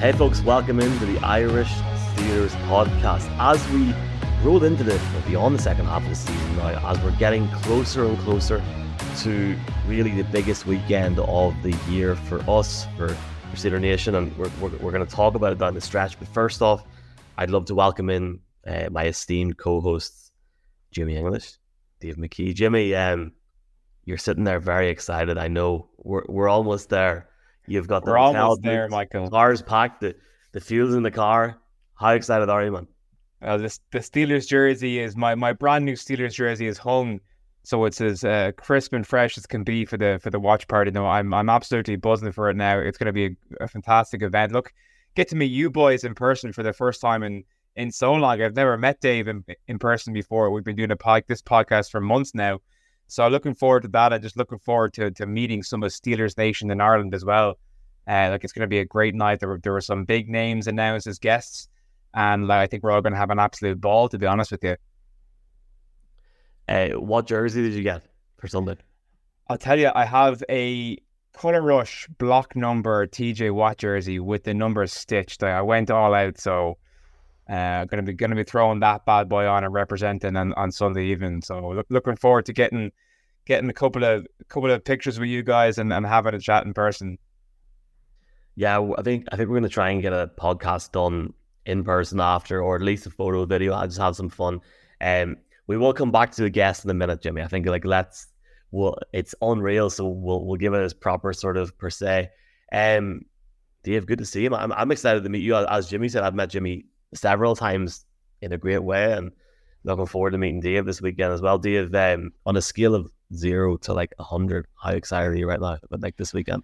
Hey, 0.00 0.12
folks, 0.12 0.40
welcome 0.40 0.80
into 0.80 1.04
the 1.04 1.18
Irish 1.18 1.68
Steelers 1.68 2.52
podcast. 2.70 3.30
As 3.38 3.68
we 3.68 3.92
roll 4.42 4.64
into 4.64 4.82
the 4.82 4.94
well, 4.94 5.22
beyond 5.28 5.58
the 5.58 5.62
second 5.62 5.84
half 5.84 6.02
of 6.02 6.08
the 6.08 6.14
season 6.14 6.56
now, 6.56 6.88
as 6.88 6.98
we're 7.00 7.14
getting 7.18 7.46
closer 7.48 8.06
and 8.06 8.16
closer 8.20 8.62
to 9.18 9.54
really 9.86 10.12
the 10.12 10.24
biggest 10.24 10.64
weekend 10.64 11.18
of 11.18 11.54
the 11.62 11.72
year 11.90 12.16
for 12.16 12.40
us, 12.48 12.86
for, 12.96 13.08
for 13.08 13.56
Steeler 13.56 13.78
Nation, 13.78 14.14
and 14.14 14.34
we're, 14.38 14.50
we're, 14.58 14.70
we're 14.78 14.90
going 14.90 15.04
to 15.06 15.14
talk 15.14 15.34
about 15.34 15.52
it 15.52 15.58
down 15.58 15.74
the 15.74 15.82
stretch. 15.82 16.18
But 16.18 16.28
first 16.28 16.62
off, 16.62 16.82
I'd 17.36 17.50
love 17.50 17.66
to 17.66 17.74
welcome 17.74 18.08
in 18.08 18.40
uh, 18.66 18.88
my 18.90 19.04
esteemed 19.04 19.58
co-hosts, 19.58 20.30
Jimmy 20.92 21.16
English, 21.16 21.58
Dave 22.00 22.16
McKee. 22.16 22.54
Jimmy, 22.54 22.94
um, 22.94 23.32
you're 24.06 24.16
sitting 24.16 24.44
there 24.44 24.60
very 24.60 24.88
excited. 24.88 25.36
I 25.36 25.48
know 25.48 25.90
we're 25.98 26.24
we're 26.26 26.48
almost 26.48 26.88
there. 26.88 27.28
You've 27.70 27.86
got 27.86 28.04
the 28.04 28.10
We're 28.10 28.18
almost 28.18 28.62
there, 28.62 28.88
Michael. 28.88 29.30
Cars 29.30 29.62
packed, 29.62 30.00
the, 30.00 30.16
the 30.50 30.60
fuel's 30.60 30.92
in 30.92 31.04
the 31.04 31.10
car. 31.12 31.56
How 31.94 32.10
excited 32.10 32.48
are 32.48 32.64
you, 32.64 32.72
man? 32.72 32.88
Uh, 33.40 33.58
this, 33.58 33.78
the 33.92 34.00
Steelers 34.00 34.48
jersey 34.48 34.98
is 34.98 35.16
my, 35.16 35.36
my 35.36 35.52
brand 35.52 35.84
new 35.84 35.92
Steelers 35.92 36.32
jersey 36.32 36.66
is 36.66 36.78
hung, 36.78 37.20
so 37.62 37.84
it's 37.84 38.00
as 38.00 38.24
uh, 38.24 38.50
crisp 38.56 38.92
and 38.92 39.06
fresh 39.06 39.38
as 39.38 39.46
can 39.46 39.62
be 39.62 39.84
for 39.84 39.96
the 39.96 40.18
for 40.20 40.30
the 40.30 40.40
watch 40.40 40.66
party. 40.66 40.90
No, 40.90 41.06
I'm 41.06 41.32
I'm 41.32 41.48
absolutely 41.48 41.94
buzzing 41.94 42.32
for 42.32 42.50
it 42.50 42.56
now. 42.56 42.80
It's 42.80 42.98
going 42.98 43.06
to 43.06 43.12
be 43.12 43.26
a, 43.26 43.64
a, 43.64 43.68
fantastic 43.68 44.22
event. 44.22 44.50
Look, 44.50 44.72
get 45.14 45.28
to 45.28 45.36
meet 45.36 45.52
you 45.52 45.70
boys 45.70 46.02
in 46.02 46.14
person 46.14 46.52
for 46.52 46.64
the 46.64 46.72
first 46.72 47.00
time 47.00 47.22
in 47.22 47.44
in 47.76 47.92
so 47.92 48.12
long. 48.14 48.42
I've 48.42 48.56
never 48.56 48.76
met 48.78 49.00
Dave 49.00 49.28
in, 49.28 49.44
in 49.68 49.78
person 49.78 50.12
before. 50.12 50.50
We've 50.50 50.64
been 50.64 50.76
doing 50.76 50.90
a 50.90 50.96
pod, 50.96 51.22
this 51.28 51.42
podcast 51.42 51.92
for 51.92 52.00
months 52.00 52.34
now. 52.34 52.58
So 53.10 53.26
looking 53.26 53.54
forward 53.54 53.82
to 53.82 53.88
that. 53.88 54.12
I'm 54.12 54.22
just 54.22 54.36
looking 54.36 54.58
forward 54.58 54.94
to, 54.94 55.10
to 55.10 55.26
meeting 55.26 55.62
some 55.62 55.82
of 55.82 55.90
Steelers 55.90 56.38
Nation 56.38 56.70
in 56.70 56.80
Ireland 56.80 57.12
as 57.12 57.24
well. 57.24 57.58
Uh, 58.08 58.28
like 58.30 58.44
it's 58.44 58.52
going 58.52 58.62
to 58.62 58.68
be 58.68 58.78
a 58.78 58.84
great 58.84 59.14
night. 59.14 59.40
There 59.40 59.48
were, 59.48 59.58
there 59.62 59.72
were 59.72 59.80
some 59.80 60.04
big 60.04 60.28
names 60.28 60.68
announced 60.68 61.06
as 61.06 61.18
guests, 61.18 61.68
and 62.14 62.46
like, 62.46 62.60
I 62.60 62.66
think 62.66 62.82
we're 62.82 62.92
all 62.92 63.02
going 63.02 63.12
to 63.12 63.18
have 63.18 63.30
an 63.30 63.38
absolute 63.38 63.80
ball. 63.80 64.08
To 64.08 64.18
be 64.18 64.26
honest 64.26 64.52
with 64.52 64.64
you. 64.64 64.76
Uh, 66.68 66.90
what 66.90 67.26
jersey 67.26 67.62
did 67.62 67.74
you 67.74 67.82
get 67.82 68.02
for 68.38 68.46
Sunday? 68.46 68.76
I'll 69.48 69.58
tell 69.58 69.78
you, 69.78 69.90
I 69.92 70.04
have 70.04 70.44
a 70.48 70.96
Color 71.32 71.62
Rush 71.62 72.06
block 72.18 72.54
number 72.54 73.08
TJ 73.08 73.52
Watt 73.52 73.78
jersey 73.78 74.20
with 74.20 74.44
the 74.44 74.54
numbers 74.54 74.92
stitched. 74.92 75.42
I 75.42 75.62
went 75.62 75.90
all 75.90 76.14
out, 76.14 76.38
so 76.38 76.78
uh, 77.50 77.84
gonna 77.86 78.02
be 78.02 78.12
gonna 78.12 78.36
be 78.36 78.44
throwing 78.44 78.78
that 78.80 79.04
bad 79.04 79.28
boy 79.28 79.46
on 79.46 79.64
and 79.64 79.74
representing 79.74 80.36
on, 80.36 80.52
on 80.54 80.70
Sunday 80.70 81.06
evening. 81.06 81.42
So 81.42 81.70
look, 81.70 81.86
looking 81.90 82.16
forward 82.16 82.46
to 82.46 82.52
getting 82.52 82.92
getting 83.44 83.68
a 83.68 83.72
couple 83.72 84.04
of 84.04 84.26
couple 84.48 84.70
of 84.70 84.84
pictures 84.84 85.18
with 85.18 85.28
you 85.28 85.42
guys 85.42 85.78
and, 85.78 85.92
and 85.92 86.06
having 86.06 86.34
a 86.34 86.38
chat 86.38 86.64
in 86.64 86.72
person. 86.72 87.18
Yeah, 88.54 88.80
I 88.96 89.02
think 89.02 89.26
I 89.32 89.36
think 89.36 89.48
we're 89.48 89.56
gonna 89.56 89.68
try 89.68 89.90
and 89.90 90.00
get 90.00 90.12
a 90.12 90.30
podcast 90.38 90.92
done 90.92 91.34
in 91.66 91.82
person 91.82 92.20
after, 92.20 92.62
or 92.62 92.76
at 92.76 92.82
least 92.82 93.06
a 93.06 93.10
photo 93.10 93.44
video. 93.46 93.74
I 93.74 93.86
just 93.86 93.98
have 93.98 94.14
some 94.14 94.28
fun. 94.28 94.60
Um, 95.00 95.36
we 95.66 95.76
will 95.76 95.92
come 95.92 96.12
back 96.12 96.30
to 96.32 96.42
the 96.42 96.50
guest 96.50 96.84
in 96.84 96.90
a 96.90 96.94
minute, 96.94 97.20
Jimmy. 97.20 97.42
I 97.42 97.48
think 97.48 97.66
like 97.66 97.84
let's 97.84 98.28
well, 98.70 98.96
it's 99.12 99.34
unreal, 99.42 99.90
so 99.90 100.06
we'll 100.06 100.44
we'll 100.44 100.56
give 100.56 100.74
it 100.74 100.82
as 100.82 100.94
proper 100.94 101.32
sort 101.32 101.56
of 101.56 101.76
per 101.78 101.90
se. 101.90 102.30
Um, 102.72 103.22
Dave, 103.82 104.06
good 104.06 104.18
to 104.18 104.24
see 104.24 104.44
him. 104.44 104.54
I'm 104.54 104.72
I'm 104.72 104.92
excited 104.92 105.24
to 105.24 105.28
meet 105.28 105.42
you. 105.42 105.56
As 105.56 105.88
Jimmy 105.88 106.08
said, 106.08 106.22
I've 106.22 106.34
met 106.34 106.50
Jimmy 106.50 106.84
several 107.14 107.56
times 107.56 108.04
in 108.40 108.52
a 108.52 108.58
great 108.58 108.82
way, 108.82 109.12
and 109.12 109.32
looking 109.84 110.06
forward 110.06 110.32
to 110.32 110.38
meeting 110.38 110.60
Dave 110.60 110.86
this 110.86 111.02
weekend 111.02 111.32
as 111.32 111.42
well. 111.42 111.58
Dave, 111.58 111.94
um, 111.94 112.32
on 112.46 112.56
a 112.56 112.62
scale 112.62 112.94
of 112.94 113.10
zero 113.34 113.76
to 113.78 113.92
like 113.92 114.12
hundred, 114.18 114.66
how 114.82 114.90
excited 114.90 115.30
are 115.30 115.36
you 115.36 115.48
right 115.48 115.60
now 115.60 115.78
about 115.82 116.00
like 116.00 116.16
this 116.16 116.32
weekend? 116.32 116.62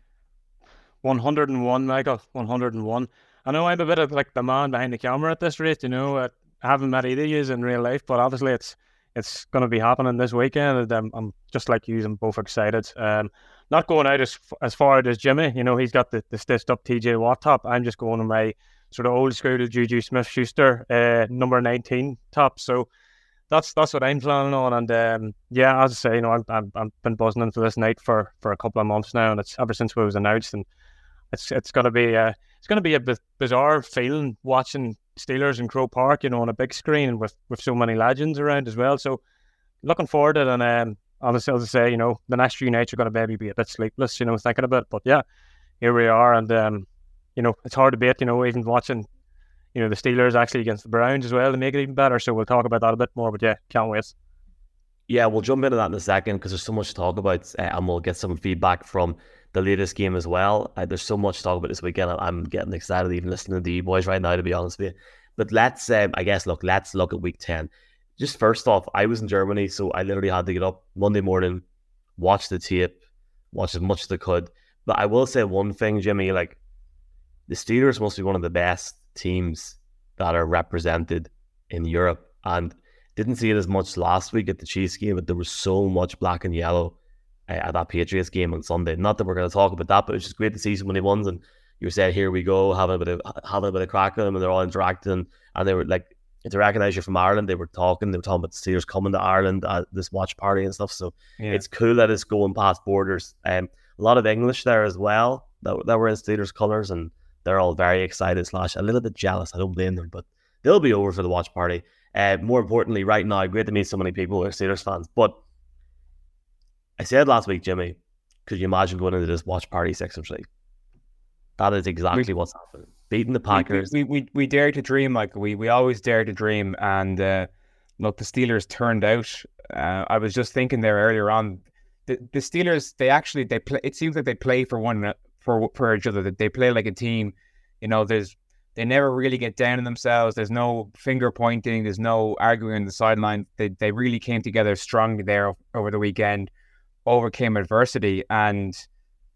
One 1.02 1.18
hundred 1.18 1.48
and 1.48 1.64
one, 1.64 1.86
Michael. 1.86 2.20
One 2.32 2.46
hundred 2.46 2.74
and 2.74 2.84
one. 2.84 3.08
I 3.44 3.52
know 3.52 3.68
I'm 3.68 3.80
a 3.80 3.86
bit 3.86 3.98
of 3.98 4.10
like 4.10 4.34
the 4.34 4.42
man 4.42 4.70
behind 4.70 4.92
the 4.92 4.98
camera 4.98 5.30
at 5.30 5.40
this 5.40 5.60
rate. 5.60 5.82
You 5.82 5.88
know, 5.88 6.18
I 6.18 6.28
haven't 6.60 6.90
met 6.90 7.06
either 7.06 7.22
of 7.22 7.28
you 7.28 7.40
in 7.42 7.62
real 7.62 7.82
life, 7.82 8.04
but 8.04 8.18
obviously 8.18 8.52
it's 8.52 8.76
it's 9.14 9.46
going 9.46 9.62
to 9.62 9.68
be 9.68 9.78
happening 9.78 10.18
this 10.18 10.34
weekend, 10.34 10.78
and 10.78 10.92
I'm, 10.92 11.10
I'm 11.14 11.34
just 11.50 11.70
like 11.70 11.88
you. 11.88 12.04
I'm 12.04 12.16
both 12.16 12.36
excited. 12.36 12.92
Um, 12.96 13.30
not 13.70 13.86
going 13.86 14.06
out 14.06 14.20
as 14.20 14.38
as 14.60 14.74
far 14.74 14.98
as 14.98 15.18
Jimmy. 15.18 15.52
You 15.56 15.64
know, 15.64 15.76
he's 15.76 15.92
got 15.92 16.10
the, 16.10 16.22
the 16.30 16.38
stitched 16.38 16.70
up 16.70 16.84
TJ 16.84 17.18
Watt 17.18 17.40
top. 17.40 17.62
I'm 17.64 17.82
just 17.82 17.98
going 17.98 18.18
to 18.18 18.24
my 18.24 18.54
sort 18.96 19.06
of 19.06 19.12
old 19.12 19.34
school 19.34 19.58
Juju 19.58 20.00
Smith 20.00 20.26
Schuster, 20.26 20.86
uh, 20.90 21.26
number 21.30 21.60
19 21.60 22.16
top. 22.32 22.58
So 22.58 22.88
that's 23.48 23.72
that's 23.74 23.92
what 23.92 24.02
I'm 24.02 24.20
planning 24.20 24.54
on. 24.54 24.72
And 24.72 24.90
um, 24.90 25.34
yeah, 25.50 25.84
as 25.84 25.92
I 25.92 25.94
say, 25.94 26.14
you 26.16 26.22
know, 26.22 26.32
I've, 26.32 26.48
I've, 26.48 26.70
I've 26.74 27.02
been 27.02 27.14
buzzing 27.14 27.52
for 27.52 27.60
this 27.60 27.76
night 27.76 28.00
for, 28.00 28.32
for 28.40 28.52
a 28.52 28.56
couple 28.56 28.80
of 28.80 28.86
months 28.86 29.14
now, 29.14 29.30
and 29.30 29.38
it's 29.38 29.56
ever 29.58 29.74
since 29.74 29.92
it 29.92 30.00
was 30.00 30.16
announced, 30.16 30.54
and 30.54 30.64
it's 31.32 31.52
it's 31.52 31.70
gonna 31.70 31.90
be 31.90 32.14
a, 32.14 32.34
it's 32.58 32.66
gonna 32.66 32.80
be 32.80 32.94
a 32.94 33.02
bizarre 33.38 33.82
feeling 33.82 34.36
watching 34.42 34.96
Steelers 35.18 35.60
in 35.60 35.68
Croke 35.68 35.92
Park, 35.92 36.24
you 36.24 36.30
know, 36.30 36.42
on 36.42 36.48
a 36.48 36.54
big 36.54 36.74
screen 36.74 37.08
and 37.08 37.20
with 37.20 37.36
with 37.48 37.60
so 37.60 37.74
many 37.74 37.94
legends 37.94 38.38
around 38.38 38.66
as 38.66 38.76
well. 38.76 38.98
So 38.98 39.20
looking 39.82 40.06
forward 40.06 40.34
to 40.34 40.42
it, 40.42 40.48
and 40.48 40.62
um, 40.62 40.96
honestly, 41.20 41.54
as 41.54 41.62
I 41.62 41.66
say, 41.66 41.90
you 41.90 41.96
know, 41.96 42.20
the 42.28 42.36
next 42.36 42.56
few 42.56 42.70
nights 42.70 42.92
are 42.92 42.96
gonna 42.96 43.10
maybe 43.10 43.36
be 43.36 43.50
a 43.50 43.54
bit 43.54 43.68
sleepless, 43.68 44.18
you 44.18 44.26
know, 44.26 44.36
thinking 44.38 44.64
about 44.64 44.84
it. 44.84 44.88
But 44.90 45.02
yeah, 45.04 45.22
here 45.80 45.94
we 45.94 46.06
are, 46.06 46.34
and 46.34 46.50
um, 46.50 46.86
you 47.36 47.42
know, 47.42 47.54
it's 47.64 47.74
hard 47.74 47.92
to 47.92 47.98
beat, 47.98 48.16
you 48.20 48.26
know, 48.26 48.44
even 48.44 48.62
watching, 48.64 49.06
you 49.74 49.82
know, 49.82 49.88
the 49.88 49.94
Steelers 49.94 50.34
actually 50.34 50.62
against 50.62 50.82
the 50.82 50.88
Browns 50.88 51.24
as 51.24 51.32
well 51.32 51.52
to 51.52 51.58
make 51.58 51.74
it 51.74 51.82
even 51.82 51.94
better. 51.94 52.18
So 52.18 52.34
we'll 52.34 52.46
talk 52.46 52.64
about 52.64 52.80
that 52.80 52.94
a 52.94 52.96
bit 52.96 53.10
more, 53.14 53.30
but 53.30 53.42
yeah, 53.42 53.56
can't 53.68 53.90
wait. 53.90 54.12
Yeah, 55.08 55.26
we'll 55.26 55.42
jump 55.42 55.64
into 55.64 55.76
that 55.76 55.86
in 55.86 55.94
a 55.94 56.00
second 56.00 56.38
because 56.38 56.50
there's 56.50 56.64
so 56.64 56.72
much 56.72 56.88
to 56.88 56.94
talk 56.94 57.18
about, 57.18 57.54
uh, 57.58 57.62
and 57.62 57.86
we'll 57.86 58.00
get 58.00 58.16
some 58.16 58.36
feedback 58.36 58.84
from 58.84 59.16
the 59.52 59.62
latest 59.62 59.94
game 59.94 60.16
as 60.16 60.26
well. 60.26 60.72
Uh, 60.76 60.86
there's 60.86 61.02
so 61.02 61.16
much 61.16 61.38
to 61.38 61.42
talk 61.44 61.58
about 61.58 61.68
this 61.68 61.82
weekend. 61.82 62.10
I'm 62.10 62.42
getting 62.44 62.72
excited 62.72 63.12
even 63.12 63.30
listening 63.30 63.62
to 63.62 63.70
you 63.70 63.82
boys 63.82 64.06
right 64.06 64.20
now, 64.20 64.34
to 64.34 64.42
be 64.42 64.52
honest 64.52 64.78
with 64.78 64.94
you. 64.94 64.98
But 65.36 65.52
let's, 65.52 65.88
um, 65.90 66.10
I 66.14 66.24
guess, 66.24 66.46
look, 66.46 66.64
let's 66.64 66.94
look 66.94 67.12
at 67.12 67.20
week 67.20 67.36
10. 67.38 67.68
Just 68.18 68.38
first 68.38 68.66
off, 68.66 68.88
I 68.94 69.06
was 69.06 69.20
in 69.20 69.28
Germany, 69.28 69.68
so 69.68 69.90
I 69.90 70.02
literally 70.02 70.30
had 70.30 70.46
to 70.46 70.52
get 70.54 70.62
up 70.62 70.84
Monday 70.96 71.20
morning, 71.20 71.62
watch 72.16 72.48
the 72.48 72.58
tape, 72.58 72.98
watch 73.52 73.74
as 73.74 73.82
much 73.82 74.04
as 74.04 74.10
I 74.10 74.16
could. 74.16 74.50
But 74.86 74.98
I 74.98 75.06
will 75.06 75.26
say 75.26 75.44
one 75.44 75.74
thing, 75.74 76.00
Jimmy, 76.00 76.32
like 76.32 76.56
the 77.48 77.54
Steelers 77.54 78.00
must 78.00 78.16
be 78.16 78.22
one 78.22 78.36
of 78.36 78.42
the 78.42 78.50
best 78.50 78.96
teams 79.14 79.76
that 80.16 80.34
are 80.34 80.46
represented 80.46 81.30
in 81.70 81.84
Europe. 81.84 82.22
And 82.44 82.74
didn't 83.16 83.36
see 83.36 83.50
it 83.50 83.56
as 83.56 83.66
much 83.66 83.96
last 83.96 84.32
week 84.32 84.48
at 84.48 84.58
the 84.58 84.66
Chiefs 84.66 84.96
game, 84.96 85.16
but 85.16 85.26
there 85.26 85.34
was 85.34 85.50
so 85.50 85.88
much 85.88 86.18
black 86.18 86.44
and 86.44 86.54
yellow 86.54 86.98
uh, 87.48 87.54
at 87.54 87.72
that 87.72 87.88
Patriots 87.88 88.30
game 88.30 88.52
on 88.54 88.62
Sunday. 88.62 88.94
Not 88.94 89.18
that 89.18 89.24
we're 89.24 89.34
going 89.34 89.48
to 89.48 89.52
talk 89.52 89.72
about 89.72 89.88
that, 89.88 90.06
but 90.06 90.14
it's 90.14 90.24
just 90.24 90.36
great 90.36 90.52
to 90.52 90.58
see 90.58 90.76
so 90.76 90.84
many 90.84 91.00
ones. 91.00 91.26
And 91.26 91.40
you 91.80 91.90
said, 91.90 92.14
"Here 92.14 92.30
we 92.30 92.42
go, 92.42 92.74
having 92.74 92.96
a 92.96 92.98
bit 92.98 93.08
of 93.08 93.22
having 93.48 93.68
a 93.68 93.72
bit 93.72 93.82
of 93.82 93.88
crack 93.88 94.16
with 94.16 94.26
them," 94.26 94.36
and 94.36 94.42
they're 94.42 94.50
all 94.50 94.62
interacting. 94.62 95.26
And 95.54 95.68
they 95.68 95.74
were 95.74 95.84
like, 95.84 96.06
to 96.50 96.58
recognize 96.58 96.94
you 96.94 97.02
from 97.02 97.16
Ireland, 97.16 97.48
they 97.48 97.54
were 97.54 97.66
talking. 97.66 98.10
They 98.10 98.18
were 98.18 98.22
talking 98.22 98.44
about 98.44 98.52
the 98.52 98.58
Steelers 98.58 98.86
coming 98.86 99.12
to 99.12 99.20
Ireland 99.20 99.64
at 99.64 99.86
this 99.92 100.12
watch 100.12 100.36
party 100.36 100.64
and 100.64 100.74
stuff. 100.74 100.92
So 100.92 101.12
yeah. 101.38 101.52
it's 101.52 101.66
cool 101.66 101.94
that 101.96 102.10
it's 102.10 102.24
going 102.24 102.54
past 102.54 102.84
borders. 102.84 103.34
Um, 103.44 103.68
a 103.98 104.02
lot 104.02 104.18
of 104.18 104.26
English 104.26 104.64
there 104.64 104.84
as 104.84 104.98
well 104.98 105.48
that, 105.62 105.76
that 105.86 105.98
were 105.98 106.08
in 106.08 106.14
Steelers 106.14 106.52
colours 106.52 106.90
and 106.90 107.10
they're 107.46 107.60
all 107.60 107.74
very 107.74 108.02
excited 108.02 108.44
slash 108.46 108.74
a 108.74 108.82
little 108.82 109.00
bit 109.00 109.14
jealous. 109.14 109.54
I 109.54 109.58
don't 109.58 109.72
blame 109.72 109.94
them, 109.94 110.08
but 110.10 110.24
they'll 110.62 110.80
be 110.80 110.92
over 110.92 111.12
for 111.12 111.22
the 111.22 111.28
watch 111.28 111.54
party. 111.54 111.82
Uh, 112.12 112.36
more 112.42 112.60
importantly, 112.60 113.04
right 113.04 113.24
now, 113.24 113.46
great 113.46 113.66
to 113.66 113.72
meet 113.72 113.86
so 113.86 113.96
many 113.96 114.10
people 114.10 114.38
who 114.38 114.46
are 114.46 114.50
Steelers 114.50 114.82
fans. 114.82 115.08
But 115.14 115.32
I 116.98 117.04
said 117.04 117.28
last 117.28 117.46
week, 117.46 117.62
Jimmy, 117.62 117.94
could 118.46 118.58
you 118.58 118.64
imagine 118.64 118.98
going 118.98 119.14
into 119.14 119.26
this 119.26 119.46
watch 119.46 119.70
party 119.70 119.92
six 119.92 120.16
and 120.16 120.26
three? 120.26 120.44
That 121.58 121.72
is 121.72 121.86
exactly 121.86 122.24
we, 122.26 122.34
what's 122.34 122.52
happening. 122.52 122.88
Beating 123.10 123.32
the 123.32 123.40
Packers. 123.40 123.90
We 123.92 124.02
we, 124.02 124.22
we, 124.22 124.28
we 124.34 124.46
dare 124.48 124.72
to 124.72 124.82
dream, 124.82 125.14
like 125.14 125.36
we 125.36 125.54
we 125.54 125.68
always 125.68 126.00
dare 126.00 126.24
to 126.24 126.32
dream. 126.32 126.74
And 126.80 127.20
uh, 127.20 127.46
look, 128.00 128.16
the 128.16 128.24
Steelers 128.24 128.68
turned 128.68 129.04
out. 129.04 129.30
Uh, 129.72 130.04
I 130.08 130.18
was 130.18 130.34
just 130.34 130.52
thinking 130.52 130.80
there 130.80 130.96
earlier 130.96 131.30
on. 131.30 131.60
The, 132.06 132.18
the 132.32 132.40
Steelers, 132.40 132.96
they 132.96 133.08
actually 133.08 133.44
they 133.44 133.60
play. 133.60 133.80
It 133.84 133.94
seems 133.94 134.16
like 134.16 134.24
they 134.24 134.34
play 134.34 134.64
for 134.64 134.80
one 134.80 135.12
for 135.46 135.70
for 135.74 135.94
each 135.94 136.06
other. 136.06 136.30
They 136.30 136.50
play 136.50 136.70
like 136.70 136.84
a 136.84 136.92
team. 136.92 137.32
You 137.80 137.88
know, 137.88 138.04
there's 138.04 138.36
they 138.74 138.84
never 138.84 139.10
really 139.10 139.38
get 139.38 139.56
down 139.56 139.78
on 139.78 139.84
themselves. 139.84 140.34
There's 140.34 140.50
no 140.50 140.90
finger 140.94 141.32
pointing. 141.32 141.84
There's 141.84 141.98
no 141.98 142.36
arguing 142.38 142.76
on 142.76 142.84
the 142.84 142.92
sideline. 142.92 143.46
They 143.56 143.68
they 143.68 143.92
really 143.92 144.18
came 144.18 144.42
together 144.42 144.76
strongly 144.76 145.22
there 145.22 145.54
over 145.74 145.90
the 145.90 145.98
weekend, 145.98 146.50
overcame 147.06 147.56
adversity, 147.56 148.22
and 148.28 148.76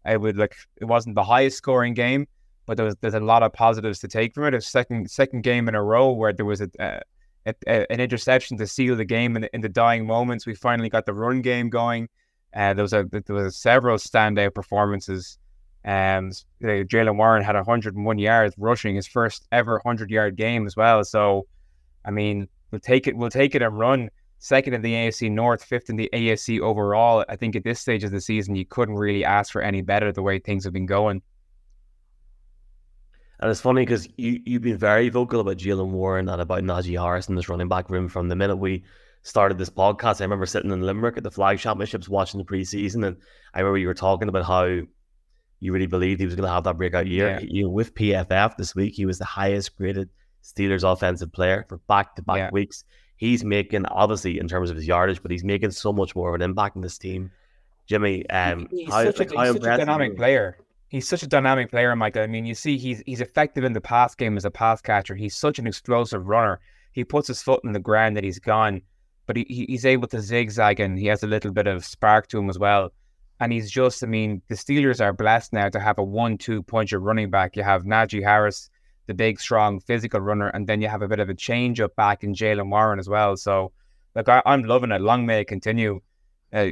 I 0.05 0.17
would 0.17 0.37
like 0.37 0.55
it 0.79 0.85
wasn't 0.85 1.15
the 1.15 1.23
highest 1.23 1.57
scoring 1.57 1.95
game, 1.95 2.27
but 2.67 2.77
there 2.77 2.85
was 2.85 2.95
there's 3.01 3.15
a 3.15 3.19
lot 3.19 3.41
of 3.41 3.53
positives 3.53 3.99
to 3.99 4.07
take 4.07 4.35
from 4.35 4.45
it. 4.45 4.53
A 4.53 4.61
second 4.61 5.09
second 5.09 5.41
game 5.41 5.67
in 5.67 5.73
a 5.73 5.83
row 5.83 6.11
where 6.11 6.33
there 6.33 6.45
was 6.45 6.61
a, 6.61 6.69
a, 6.79 7.01
a 7.47 7.91
an 7.91 7.99
interception 7.99 8.57
to 8.57 8.67
seal 8.67 8.95
the 8.95 9.05
game 9.05 9.35
in 9.35 9.43
the, 9.43 9.55
in 9.55 9.61
the 9.61 9.69
dying 9.69 10.05
moments. 10.05 10.45
We 10.45 10.55
finally 10.55 10.89
got 10.89 11.05
the 11.05 11.13
run 11.13 11.41
game 11.41 11.69
going. 11.69 12.09
Uh, 12.55 12.73
there 12.73 12.83
was 12.83 12.93
a 12.93 13.05
there 13.11 13.35
was 13.35 13.55
several 13.55 13.97
standout 13.97 14.53
performances 14.53 15.37
um, 15.83 16.31
Jaylen 16.61 17.17
Warren 17.17 17.43
had 17.43 17.55
101 17.55 18.19
yards 18.19 18.55
rushing 18.57 18.95
his 18.95 19.07
first 19.07 19.47
ever 19.51 19.81
100 19.83 20.11
yard 20.11 20.35
game 20.35 20.65
as 20.65 20.75
well. 20.75 21.03
So, 21.03 21.47
I 22.05 22.11
mean, 22.11 22.47
we'll 22.69 22.81
take 22.81 23.07
it. 23.07 23.15
We'll 23.15 23.29
take 23.29 23.55
it 23.55 23.61
and 23.61 23.77
run. 23.77 24.09
Second 24.37 24.73
in 24.73 24.81
the 24.81 24.93
AFC 24.93 25.29
North, 25.29 25.63
fifth 25.63 25.89
in 25.89 25.97
the 25.97 26.09
AFC 26.13 26.59
overall. 26.59 27.23
I 27.29 27.35
think 27.35 27.55
at 27.55 27.63
this 27.63 27.79
stage 27.79 28.03
of 28.03 28.11
the 28.11 28.21
season, 28.21 28.55
you 28.55 28.65
couldn't 28.65 28.95
really 28.95 29.23
ask 29.23 29.51
for 29.51 29.61
any 29.61 29.81
better 29.81 30.11
the 30.11 30.23
way 30.23 30.39
things 30.39 30.63
have 30.63 30.73
been 30.73 30.87
going. 30.87 31.21
And 33.39 33.49
it's 33.49 33.61
funny 33.61 33.83
because 33.83 34.07
you, 34.17 34.39
you've 34.45 34.61
been 34.61 34.77
very 34.77 35.09
vocal 35.09 35.39
about 35.39 35.57
Jaylen 35.57 35.89
Warren 35.89 36.29
and 36.29 36.41
about 36.41 36.63
Najee 36.63 36.99
Harris 36.99 37.27
in 37.27 37.35
this 37.35 37.49
running 37.49 37.67
back 37.67 37.89
room 37.89 38.07
from 38.07 38.29
the 38.29 38.35
minute 38.35 38.57
we 38.57 38.83
started 39.23 39.57
this 39.57 39.69
podcast. 39.69 40.21
I 40.21 40.25
remember 40.25 40.45
sitting 40.45 40.71
in 40.71 40.81
Limerick 40.81 41.17
at 41.17 41.23
the 41.23 41.31
flag 41.31 41.57
championships 41.59 42.09
watching 42.09 42.39
the 42.39 42.45
preseason, 42.45 43.05
and 43.05 43.17
I 43.53 43.59
remember 43.59 43.79
you 43.79 43.87
were 43.87 43.93
talking 43.93 44.27
about 44.27 44.45
how 44.45 44.81
you 45.61 45.71
really 45.71 45.85
believed 45.87 46.19
he 46.19 46.25
was 46.25 46.35
going 46.35 46.47
to 46.47 46.51
have 46.53 46.65
that 46.65 46.77
breakout 46.77 47.07
year. 47.07 47.39
Yeah. 47.39 47.47
You 47.49 47.63
know, 47.63 47.69
with 47.69 47.93
PFF 47.95 48.57
this 48.57 48.75
week, 48.75 48.93
he 48.95 49.05
was 49.05 49.17
the 49.19 49.25
highest 49.25 49.77
graded 49.77 50.09
Steelers 50.43 50.83
offensive 50.83 51.31
player 51.31 51.65
for 51.69 51.77
back 51.87 52.15
to 52.15 52.21
back 52.23 52.51
weeks. 52.51 52.83
He's 53.15 53.43
making 53.45 53.85
obviously 53.85 54.39
in 54.39 54.47
terms 54.47 54.69
of 54.71 54.75
his 54.75 54.87
yardage, 54.87 55.21
but 55.21 55.29
he's 55.31 55.43
making 55.43 55.71
so 55.71 55.93
much 55.93 56.15
more 56.15 56.29
of 56.29 56.35
an 56.35 56.41
impact 56.41 56.75
in 56.75 56.81
this 56.81 56.97
team. 56.97 57.31
Jimmy, 57.85 58.27
um, 58.29 58.67
he's 58.71 58.89
how, 58.89 59.03
such, 59.03 59.15
a, 59.15 59.19
like, 59.19 59.35
how 59.35 59.43
he's 59.53 59.53
such 59.53 59.73
a 59.73 59.77
dynamic 59.77 60.17
player. 60.17 60.57
He's 60.89 61.07
such 61.07 61.23
a 61.23 61.27
dynamic 61.27 61.69
player, 61.69 61.95
Michael. 61.95 62.23
I 62.23 62.27
mean, 62.27 62.45
you 62.45 62.55
see, 62.55 62.77
he's 62.77 63.01
he's 63.05 63.21
effective 63.21 63.63
in 63.63 63.73
the 63.73 63.81
pass 63.81 64.15
game 64.15 64.35
as 64.37 64.45
a 64.45 64.51
pass 64.51 64.81
catcher. 64.81 65.15
He's 65.15 65.35
such 65.35 65.59
an 65.59 65.67
explosive 65.67 66.27
runner. 66.27 66.59
He 66.93 67.03
puts 67.03 67.27
his 67.27 67.41
foot 67.41 67.61
in 67.63 67.71
the 67.71 67.79
ground 67.79 68.17
that 68.17 68.23
he's 68.23 68.39
gone, 68.39 68.81
but 69.27 69.37
he, 69.37 69.45
he- 69.47 69.65
he's 69.69 69.85
able 69.85 70.07
to 70.09 70.19
zigzag 70.19 70.79
and 70.79 70.97
he 70.97 71.05
has 71.05 71.21
a 71.23 71.27
little 71.27 71.51
bit 71.51 71.67
of 71.67 71.85
spark 71.85 72.27
to 72.29 72.39
him 72.39 72.49
as 72.49 72.57
well. 72.59 72.91
And 73.41 73.51
he's 73.51 73.71
just, 73.71 74.03
I 74.03 74.07
mean, 74.07 74.41
the 74.49 74.55
Steelers 74.55 75.01
are 75.01 75.11
blessed 75.11 75.51
now 75.51 75.67
to 75.67 75.79
have 75.79 75.97
a 75.97 76.03
one-two 76.03 76.61
puncher 76.63 76.99
running 76.99 77.31
back. 77.31 77.55
You 77.55 77.63
have 77.63 77.83
Najee 77.83 78.23
Harris, 78.23 78.69
the 79.07 79.15
big, 79.15 79.41
strong, 79.41 79.79
physical 79.79 80.21
runner, 80.21 80.49
and 80.49 80.67
then 80.67 80.79
you 80.79 80.87
have 80.87 81.01
a 81.01 81.07
bit 81.07 81.19
of 81.19 81.27
a 81.27 81.33
change 81.33 81.81
up 81.81 81.95
back 81.95 82.23
in 82.23 82.35
Jaylen 82.35 82.69
Warren 82.69 82.99
as 82.99 83.09
well. 83.09 83.35
So, 83.35 83.71
look, 84.15 84.29
I, 84.29 84.43
I'm 84.45 84.63
loving 84.63 84.91
it. 84.91 85.01
Long 85.01 85.25
may 85.25 85.41
it 85.41 85.47
continue. 85.47 86.01
Uh, 86.53 86.67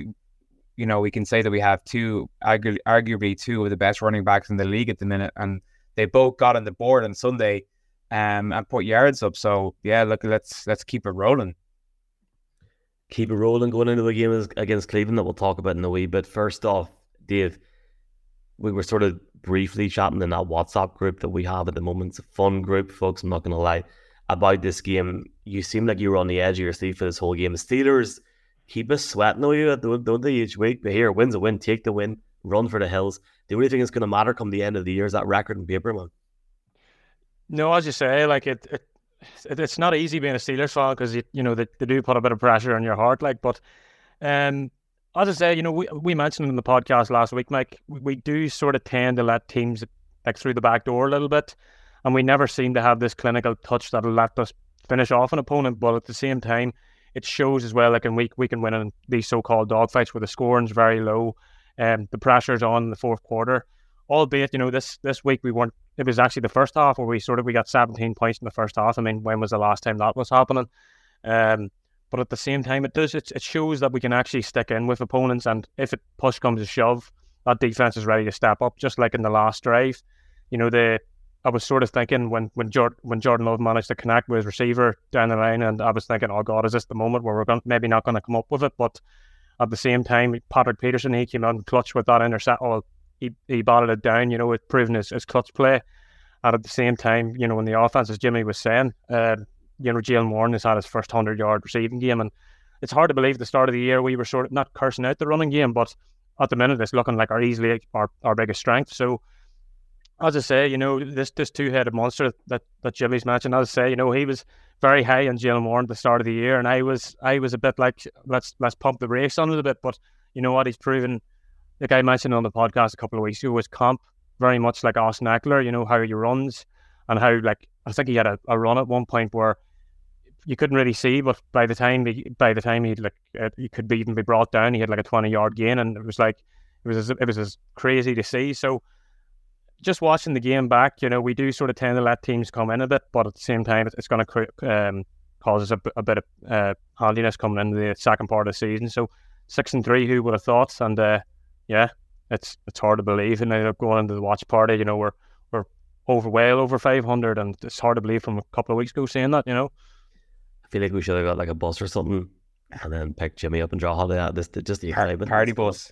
you 0.77 0.85
know, 0.85 1.01
we 1.01 1.09
can 1.09 1.25
say 1.25 1.41
that 1.41 1.49
we 1.49 1.59
have 1.59 1.83
two, 1.85 2.29
argu- 2.43 2.77
arguably 2.87 3.35
two 3.35 3.63
of 3.63 3.71
the 3.71 3.75
best 3.75 4.01
running 4.03 4.23
backs 4.23 4.51
in 4.51 4.57
the 4.57 4.63
league 4.63 4.89
at 4.89 4.99
the 4.99 5.05
minute, 5.07 5.33
and 5.37 5.61
they 5.95 6.05
both 6.05 6.37
got 6.37 6.55
on 6.55 6.65
the 6.65 6.71
board 6.71 7.03
on 7.03 7.15
Sunday, 7.15 7.63
um, 8.11 8.53
and 8.53 8.69
put 8.69 8.85
yards 8.85 9.23
up. 9.23 9.35
So 9.35 9.73
yeah, 9.83 10.03
look, 10.03 10.23
let's 10.23 10.67
let's 10.67 10.83
keep 10.83 11.05
it 11.05 11.11
rolling. 11.11 11.55
Keep 13.09 13.31
it 13.31 13.35
rolling 13.35 13.69
going 13.69 13.87
into 13.87 14.03
the 14.03 14.13
game 14.13 14.47
against 14.57 14.89
Cleveland 14.89 15.17
that 15.17 15.23
we'll 15.23 15.33
talk 15.33 15.57
about 15.57 15.75
in 15.75 15.83
a 15.85 15.89
wee 15.89 16.05
bit. 16.05 16.25
First 16.25 16.65
off, 16.65 16.91
Dave, 17.25 17.57
we 18.57 18.71
were 18.71 18.83
sort 18.83 19.03
of 19.03 19.19
briefly 19.41 19.89
chatting 19.89 20.21
in 20.21 20.29
that 20.29 20.47
WhatsApp 20.47 20.95
group 20.95 21.21
that 21.21 21.29
we 21.29 21.43
have 21.45 21.67
at 21.67 21.75
the 21.75 21.81
moment. 21.81 22.11
It's 22.11 22.19
a 22.19 22.23
fun 22.23 22.61
group, 22.61 22.91
folks. 22.91 23.23
I'm 23.23 23.29
not 23.29 23.43
going 23.43 23.51
to 23.51 23.57
lie 23.57 23.83
about 24.27 24.61
this 24.61 24.81
game. 24.81 25.25
You 25.45 25.63
seem 25.63 25.87
like 25.87 25.99
you 25.99 26.11
were 26.11 26.17
on 26.17 26.27
the 26.27 26.41
edge 26.41 26.59
of 26.59 26.63
your 26.63 26.73
seat 26.73 26.97
for 26.97 27.05
this 27.05 27.17
whole 27.17 27.33
game. 27.33 27.53
Steelers 27.55 28.19
keep 28.67 28.91
us 28.91 29.03
sweating 29.03 29.43
on 29.43 29.55
you, 29.55 29.75
don't 29.75 30.21
they, 30.21 30.33
each 30.33 30.57
week? 30.57 30.83
But 30.83 30.91
here, 30.91 31.11
win's 31.11 31.35
a 31.35 31.39
win. 31.39 31.57
Take 31.57 31.83
the 31.83 31.91
win. 31.91 32.17
Run 32.43 32.67
for 32.67 32.79
the 32.79 32.87
hills. 32.87 33.19
The 33.47 33.55
only 33.55 33.69
thing 33.69 33.79
that's 33.79 33.91
going 33.91 34.01
to 34.01 34.07
matter 34.07 34.33
come 34.33 34.51
the 34.51 34.63
end 34.63 34.77
of 34.77 34.85
the 34.85 34.93
year 34.93 35.05
is 35.05 35.13
that 35.13 35.25
record 35.25 35.57
in 35.57 35.65
paper, 35.65 35.93
man. 35.93 36.09
No, 37.49 37.73
as 37.73 37.85
you 37.85 37.91
say, 37.91 38.27
like 38.27 38.45
it, 38.45 38.67
it 38.71 38.85
it's 39.45 39.77
not 39.77 39.95
easy 39.95 40.19
being 40.19 40.35
a 40.35 40.39
Steelers 40.39 40.73
fan 40.73 40.91
because 40.91 41.15
you, 41.15 41.23
you 41.31 41.43
know 41.43 41.55
they, 41.55 41.67
they 41.79 41.85
do 41.85 42.01
put 42.01 42.17
a 42.17 42.21
bit 42.21 42.31
of 42.31 42.39
pressure 42.39 42.75
on 42.75 42.83
your 42.83 42.95
heart. 42.95 43.21
Like, 43.21 43.41
but 43.41 43.59
um, 44.21 44.71
as 45.15 45.29
I 45.29 45.31
say, 45.31 45.53
you 45.55 45.61
know, 45.61 45.71
we 45.71 45.87
we 45.91 46.15
mentioned 46.15 46.49
in 46.49 46.55
the 46.55 46.63
podcast 46.63 47.09
last 47.09 47.33
week, 47.33 47.51
Mike, 47.51 47.79
we, 47.87 47.99
we 47.99 48.15
do 48.15 48.49
sort 48.49 48.75
of 48.75 48.83
tend 48.83 49.17
to 49.17 49.23
let 49.23 49.47
teams 49.47 49.83
like 50.25 50.37
through 50.37 50.53
the 50.53 50.61
back 50.61 50.85
door 50.85 51.07
a 51.07 51.11
little 51.11 51.29
bit, 51.29 51.55
and 52.03 52.13
we 52.13 52.23
never 52.23 52.47
seem 52.47 52.73
to 52.75 52.81
have 52.81 52.99
this 52.99 53.13
clinical 53.13 53.55
touch 53.55 53.91
that'll 53.91 54.11
let 54.11 54.37
us 54.37 54.53
finish 54.87 55.11
off 55.11 55.33
an 55.33 55.39
opponent. 55.39 55.79
But 55.79 55.95
at 55.95 56.05
the 56.05 56.13
same 56.13 56.41
time, 56.41 56.73
it 57.15 57.25
shows 57.25 57.63
as 57.63 57.73
well, 57.73 57.91
like 57.91 58.05
in 58.05 58.15
week 58.15 58.33
we 58.37 58.47
can 58.47 58.61
win 58.61 58.73
in 58.73 58.91
these 59.07 59.27
so-called 59.27 59.69
dogfights 59.69 60.13
where 60.13 60.21
the 60.21 60.27
scoring's 60.27 60.71
very 60.71 61.01
low, 61.01 61.35
and 61.77 62.07
the 62.11 62.17
pressure's 62.17 62.63
on 62.63 62.83
in 62.83 62.89
the 62.89 62.95
fourth 62.95 63.23
quarter. 63.23 63.65
Albeit, 64.09 64.53
you 64.53 64.59
know, 64.59 64.71
this 64.71 64.97
this 65.03 65.23
week 65.23 65.41
we 65.43 65.51
weren't 65.51 65.73
it 65.97 66.05
was 66.05 66.19
actually 66.19 66.41
the 66.41 66.49
first 66.49 66.75
half 66.75 66.97
where 66.97 67.07
we 67.07 67.19
sort 67.19 67.39
of 67.39 67.45
we 67.45 67.53
got 67.53 67.67
17 67.67 68.15
points 68.15 68.39
in 68.39 68.45
the 68.45 68.51
first 68.51 68.77
half. 68.77 68.97
I 68.97 69.01
mean, 69.01 69.21
when 69.21 69.39
was 69.39 69.51
the 69.51 69.57
last 69.57 69.83
time 69.83 69.97
that 69.97 70.15
was 70.15 70.29
happening? 70.29 70.69
Um, 71.23 71.69
but 72.09 72.19
at 72.19 72.29
the 72.29 72.37
same 72.37 72.63
time, 72.63 72.85
it 72.85 72.93
does 72.93 73.13
it, 73.13 73.31
it 73.31 73.41
shows 73.41 73.81
that 73.81 73.91
we 73.91 73.99
can 73.99 74.13
actually 74.13 74.41
stick 74.41 74.71
in 74.71 74.87
with 74.87 75.01
opponents, 75.01 75.45
and 75.45 75.67
if 75.77 75.93
it 75.93 76.01
push 76.17 76.39
comes 76.39 76.61
to 76.61 76.65
shove, 76.65 77.11
that 77.45 77.59
defense 77.59 77.97
is 77.97 78.05
ready 78.05 78.25
to 78.25 78.31
step 78.31 78.61
up, 78.61 78.77
just 78.77 78.97
like 78.97 79.13
in 79.13 79.21
the 79.21 79.29
last 79.29 79.63
drive. 79.63 80.01
You 80.49 80.57
know, 80.57 80.69
the 80.69 80.99
I 81.45 81.49
was 81.49 81.63
sort 81.63 81.83
of 81.83 81.89
thinking 81.89 82.29
when 82.29 82.51
when 82.53 82.69
Jordan 82.69 82.97
when 83.01 83.21
Jordan 83.21 83.45
Love 83.45 83.59
managed 83.59 83.87
to 83.89 83.95
connect 83.95 84.27
with 84.27 84.37
his 84.37 84.45
receiver 84.45 84.97
down 85.11 85.29
the 85.29 85.35
line, 85.35 85.61
and 85.61 85.81
I 85.81 85.91
was 85.91 86.05
thinking, 86.05 86.31
oh 86.31 86.43
God, 86.43 86.65
is 86.65 86.73
this 86.73 86.85
the 86.85 86.95
moment 86.95 87.23
where 87.23 87.35
we're 87.35 87.45
going 87.45 87.61
maybe 87.65 87.87
not 87.87 88.03
going 88.03 88.15
to 88.15 88.21
come 88.21 88.35
up 88.35 88.45
with 88.49 88.63
it? 88.63 88.73
But 88.77 88.99
at 89.59 89.69
the 89.69 89.77
same 89.77 90.03
time, 90.03 90.35
Patrick 90.49 90.79
Peterson 90.79 91.13
he 91.13 91.25
came 91.25 91.43
out 91.43 91.65
clutch 91.65 91.93
with 91.93 92.07
that 92.07 92.21
intercept. 92.21 92.61
Oh, 92.61 92.83
he 93.19 93.31
he 93.47 93.61
batted 93.61 93.89
it 93.89 94.01
down. 94.01 94.31
You 94.31 94.37
know, 94.37 94.51
it 94.51 94.67
proving 94.69 94.95
his, 94.95 95.09
his 95.09 95.25
clutch 95.25 95.53
play. 95.53 95.81
And 96.43 96.53
at 96.55 96.63
the 96.63 96.69
same 96.69 96.95
time, 96.95 97.35
you 97.37 97.47
know, 97.47 97.59
in 97.59 97.65
the 97.65 97.79
offense, 97.79 98.09
as 98.09 98.17
Jimmy 98.17 98.45
was 98.45 98.57
saying, 98.57 98.93
uh, 99.09 99.35
you 99.79 99.91
know, 99.91 99.99
Jaylen 99.99 100.29
Warren 100.29 100.53
has 100.53 100.63
had 100.63 100.77
his 100.77 100.85
first 100.85 101.11
hundred 101.11 101.37
yard 101.39 101.61
receiving 101.63 101.99
game, 101.99 102.21
and 102.21 102.31
it's 102.81 102.91
hard 102.91 103.09
to 103.09 103.13
believe 103.13 103.37
the 103.37 103.45
start 103.45 103.69
of 103.69 103.73
the 103.73 103.81
year 103.81 104.01
we 104.01 104.15
were 104.15 104.25
sort 104.25 104.45
of 104.45 104.51
not 104.51 104.73
cursing 104.73 105.05
out 105.05 105.19
the 105.19 105.27
running 105.27 105.49
game, 105.49 105.73
but 105.73 105.93
at 106.39 106.49
the 106.49 106.55
minute 106.55 106.79
it's 106.79 106.93
looking 106.93 107.17
like 107.17 107.31
our 107.31 107.41
easily 107.41 107.81
our, 107.93 108.09
our 108.23 108.35
biggest 108.35 108.59
strength. 108.59 108.93
So 108.93 109.21
as 110.21 110.35
I 110.35 110.39
say, 110.39 110.67
you 110.67 110.77
know, 110.77 111.03
this 111.03 111.31
this 111.31 111.51
two 111.51 111.71
headed 111.71 111.93
monster 111.93 112.31
that, 112.47 112.61
that 112.83 112.95
Jimmy's 112.95 113.25
mentioned, 113.25 113.55
as 113.55 113.69
I 113.69 113.71
say, 113.71 113.89
you 113.89 113.95
know, 113.95 114.11
he 114.11 114.25
was 114.25 114.45
very 114.81 115.03
high 115.03 115.27
on 115.27 115.37
Jaylen 115.37 115.63
Warren 115.63 115.85
at 115.85 115.89
the 115.89 115.95
start 115.95 116.21
of 116.21 116.25
the 116.25 116.33
year, 116.33 116.57
and 116.57 116.67
I 116.67 116.81
was 116.81 117.15
I 117.21 117.39
was 117.39 117.53
a 117.53 117.57
bit 117.57 117.77
like 117.79 118.07
let's 118.25 118.55
let's 118.59 118.75
pump 118.75 118.99
the 118.99 119.07
brakes 119.07 119.37
on 119.37 119.49
it 119.49 119.51
a 119.51 119.55
little 119.55 119.63
bit. 119.63 119.81
But 119.81 119.99
you 120.33 120.41
know 120.41 120.53
what, 120.53 120.67
he's 120.67 120.77
proven 120.77 121.21
like 121.79 121.91
I 121.91 122.01
mentioned 122.01 122.33
on 122.33 122.43
the 122.43 122.51
podcast 122.51 122.93
a 122.93 122.97
couple 122.97 123.19
of 123.19 123.23
weeks 123.23 123.43
ago 123.43 123.51
was 123.51 123.67
comp 123.67 124.01
very 124.39 124.59
much 124.59 124.83
like 124.83 124.97
Austin 124.97 125.27
Ekeler, 125.27 125.63
you 125.63 125.71
know, 125.71 125.85
how 125.85 126.01
he 126.01 126.13
runs 126.13 126.65
and 127.07 127.19
how 127.19 127.39
like 127.41 127.67
I 127.85 127.91
think 127.91 128.07
he 128.07 128.15
had 128.15 128.27
a, 128.27 128.39
a 128.47 128.57
run 128.57 128.77
at 128.77 128.87
one 128.87 129.05
point 129.05 129.33
where 129.33 129.57
you 130.45 130.55
couldn't 130.55 130.77
really 130.77 130.93
see, 130.93 131.21
but 131.21 131.39
by 131.51 131.65
the 131.65 131.75
time 131.75 132.05
he 132.05 132.25
by 132.37 132.53
the 132.53 132.61
time 132.61 132.83
he 132.83 132.95
like 132.95 133.15
uh, 133.39 133.49
he 133.57 133.69
could 133.69 133.87
be, 133.87 133.99
even 133.99 134.15
be 134.15 134.21
brought 134.21 134.51
down, 134.51 134.73
he 134.73 134.79
had 134.79 134.89
like 134.89 134.99
a 134.99 135.03
twenty 135.03 135.29
yard 135.29 135.55
gain, 135.55 135.79
and 135.79 135.97
it 135.97 136.05
was 136.05 136.19
like 136.19 136.37
it 136.83 136.87
was 136.87 136.97
as, 136.97 137.09
it 137.09 137.25
was 137.25 137.37
as 137.37 137.57
crazy 137.75 138.15
to 138.15 138.23
see. 138.23 138.53
So 138.53 138.81
just 139.81 140.01
watching 140.01 140.33
the 140.33 140.39
game 140.39 140.67
back, 140.67 141.01
you 141.01 141.09
know, 141.09 141.21
we 141.21 141.33
do 141.33 141.51
sort 141.51 141.69
of 141.69 141.75
tend 141.75 141.97
to 141.97 142.01
let 142.01 142.23
teams 142.23 142.51
come 142.51 142.69
in 142.69 142.81
a 142.81 142.87
bit, 142.87 143.01
but 143.11 143.27
at 143.27 143.33
the 143.33 143.41
same 143.41 143.63
time, 143.63 143.87
it's 143.97 144.07
going 144.07 144.25
to 144.25 144.47
um, 144.61 145.05
cause 145.39 145.71
us 145.71 145.79
a 145.95 146.03
bit 146.03 146.17
of 146.17 146.23
uh, 146.49 146.73
handiness 146.97 147.37
coming 147.37 147.59
into 147.59 147.77
the 147.79 147.95
second 147.97 148.27
part 148.27 148.47
of 148.47 148.53
the 148.53 148.57
season. 148.57 148.89
So 148.89 149.09
six 149.47 149.73
and 149.73 149.83
three, 149.83 150.07
who 150.07 150.21
would 150.23 150.33
have 150.33 150.43
thought? 150.43 150.79
And 150.81 150.99
uh, 150.99 151.19
yeah, 151.69 151.87
it's 152.29 152.57
it's 152.67 152.79
hard 152.79 152.99
to 152.99 153.03
believe. 153.03 153.41
And 153.41 153.53
ended 153.53 153.67
up 153.67 153.77
going 153.77 153.99
into 153.99 154.15
the 154.15 154.21
watch 154.21 154.45
party, 154.49 154.75
you 154.75 154.85
know, 154.85 154.97
we're 154.97 155.11
we're 155.51 155.63
over 156.07 156.27
well 156.29 156.59
over 156.59 156.77
five 156.77 157.05
hundred, 157.05 157.37
and 157.37 157.55
it's 157.63 157.79
hard 157.79 157.95
to 157.95 158.01
believe 158.01 158.23
from 158.23 158.39
a 158.39 158.43
couple 158.51 158.73
of 158.73 158.77
weeks 158.77 158.91
ago 158.91 159.05
saying 159.05 159.31
that, 159.31 159.47
you 159.47 159.53
know. 159.53 159.71
I 160.65 160.67
feel 160.69 160.81
like 160.81 160.91
we 160.91 161.01
should 161.01 161.15
have 161.15 161.25
got 161.25 161.37
like 161.37 161.49
a 161.49 161.55
bus 161.55 161.81
or 161.81 161.87
something 161.87 162.29
and 162.71 162.93
then 162.93 163.13
pick 163.13 163.35
Jimmy 163.35 163.61
up 163.61 163.71
and 163.71 163.79
draw 163.79 163.95
holiday 163.95 164.19
out. 164.19 164.35
This 164.35 164.47
just 164.47 164.81
the 164.81 164.93
Par- 164.93 165.17
party 165.17 165.51
bus. 165.51 165.91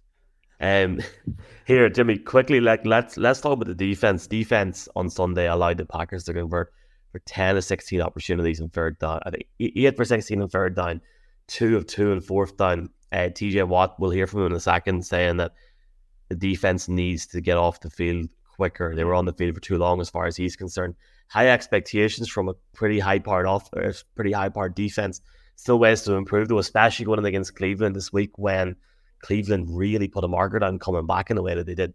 Um, 0.60 1.00
here, 1.66 1.90
Jimmy, 1.90 2.18
quickly, 2.18 2.60
like 2.60 2.86
let's 2.86 3.18
let's 3.18 3.42
talk 3.42 3.54
about 3.54 3.68
the 3.68 3.76
defense. 3.76 4.28
Defense 4.28 4.88
on 4.96 5.10
Sunday 5.10 5.48
allowed 5.48 5.78
the 5.78 5.86
Packers 5.86 6.24
to 6.26 6.34
convert 6.34 6.72
for 7.12 7.20
ten 7.20 7.56
to 7.56 7.62
sixteen 7.62 8.02
opportunities 8.02 8.60
in 8.60 8.70
third 8.70 9.00
down. 9.00 9.22
I 9.26 9.32
think 9.32 9.46
eight 9.60 9.98
for 9.98 10.06
sixteen 10.06 10.42
in 10.42 10.50
third 10.50 10.76
down, 10.76 11.02
two 11.48 11.78
of 11.78 11.88
two 11.88 12.12
in 12.12 12.22
fourth 12.22 12.58
down. 12.58 12.90
Uh, 13.12 13.30
TJ 13.30 13.68
Watt, 13.68 13.96
we'll 14.00 14.12
hear 14.12 14.28
from 14.28 14.42
him 14.42 14.48
in 14.48 14.54
a 14.54 14.60
second, 14.60 15.06
saying 15.06 15.38
that 15.38 15.54
the 16.30 16.36
defense 16.36 16.88
needs 16.88 17.26
to 17.28 17.42
get 17.42 17.58
off 17.58 17.80
the 17.80 17.90
field 17.90 18.30
quicker. 18.56 18.94
They 18.96 19.04
were 19.04 19.16
on 19.16 19.26
the 19.26 19.34
field 19.34 19.56
for 19.56 19.62
too 19.62 19.78
long, 19.78 20.02
as 20.02 20.10
far 20.10 20.26
as 20.26 20.36
he's 20.36 20.56
concerned. 20.56 20.96
High 21.30 21.50
expectations 21.50 22.30
from 22.30 22.50
a 22.50 22.54
pretty 22.74 23.00
high 23.00 23.20
part 23.20 23.46
off, 23.46 23.70
uh, 23.76 23.94
pretty 24.16 24.32
high 24.32 24.50
part 24.50 24.76
defense. 24.76 25.22
Still 25.56 25.80
ways 25.80 26.04
to 26.04 26.14
improve, 26.14 26.48
though, 26.48 26.60
especially 26.60 27.06
going 27.06 27.20
in 27.20 27.26
against 27.26 27.56
Cleveland 27.56 27.96
this 27.96 28.14
week 28.14 28.38
when 28.38 28.76
Cleveland 29.22 29.68
really 29.70 30.08
put 30.08 30.24
a 30.24 30.28
marker 30.28 30.64
on 30.64 30.80
coming 30.80 31.08
back 31.08 31.30
in 31.30 31.36
the 31.36 31.42
way 31.42 31.56
that 31.56 31.66
they 31.66 31.76
did. 31.76 31.94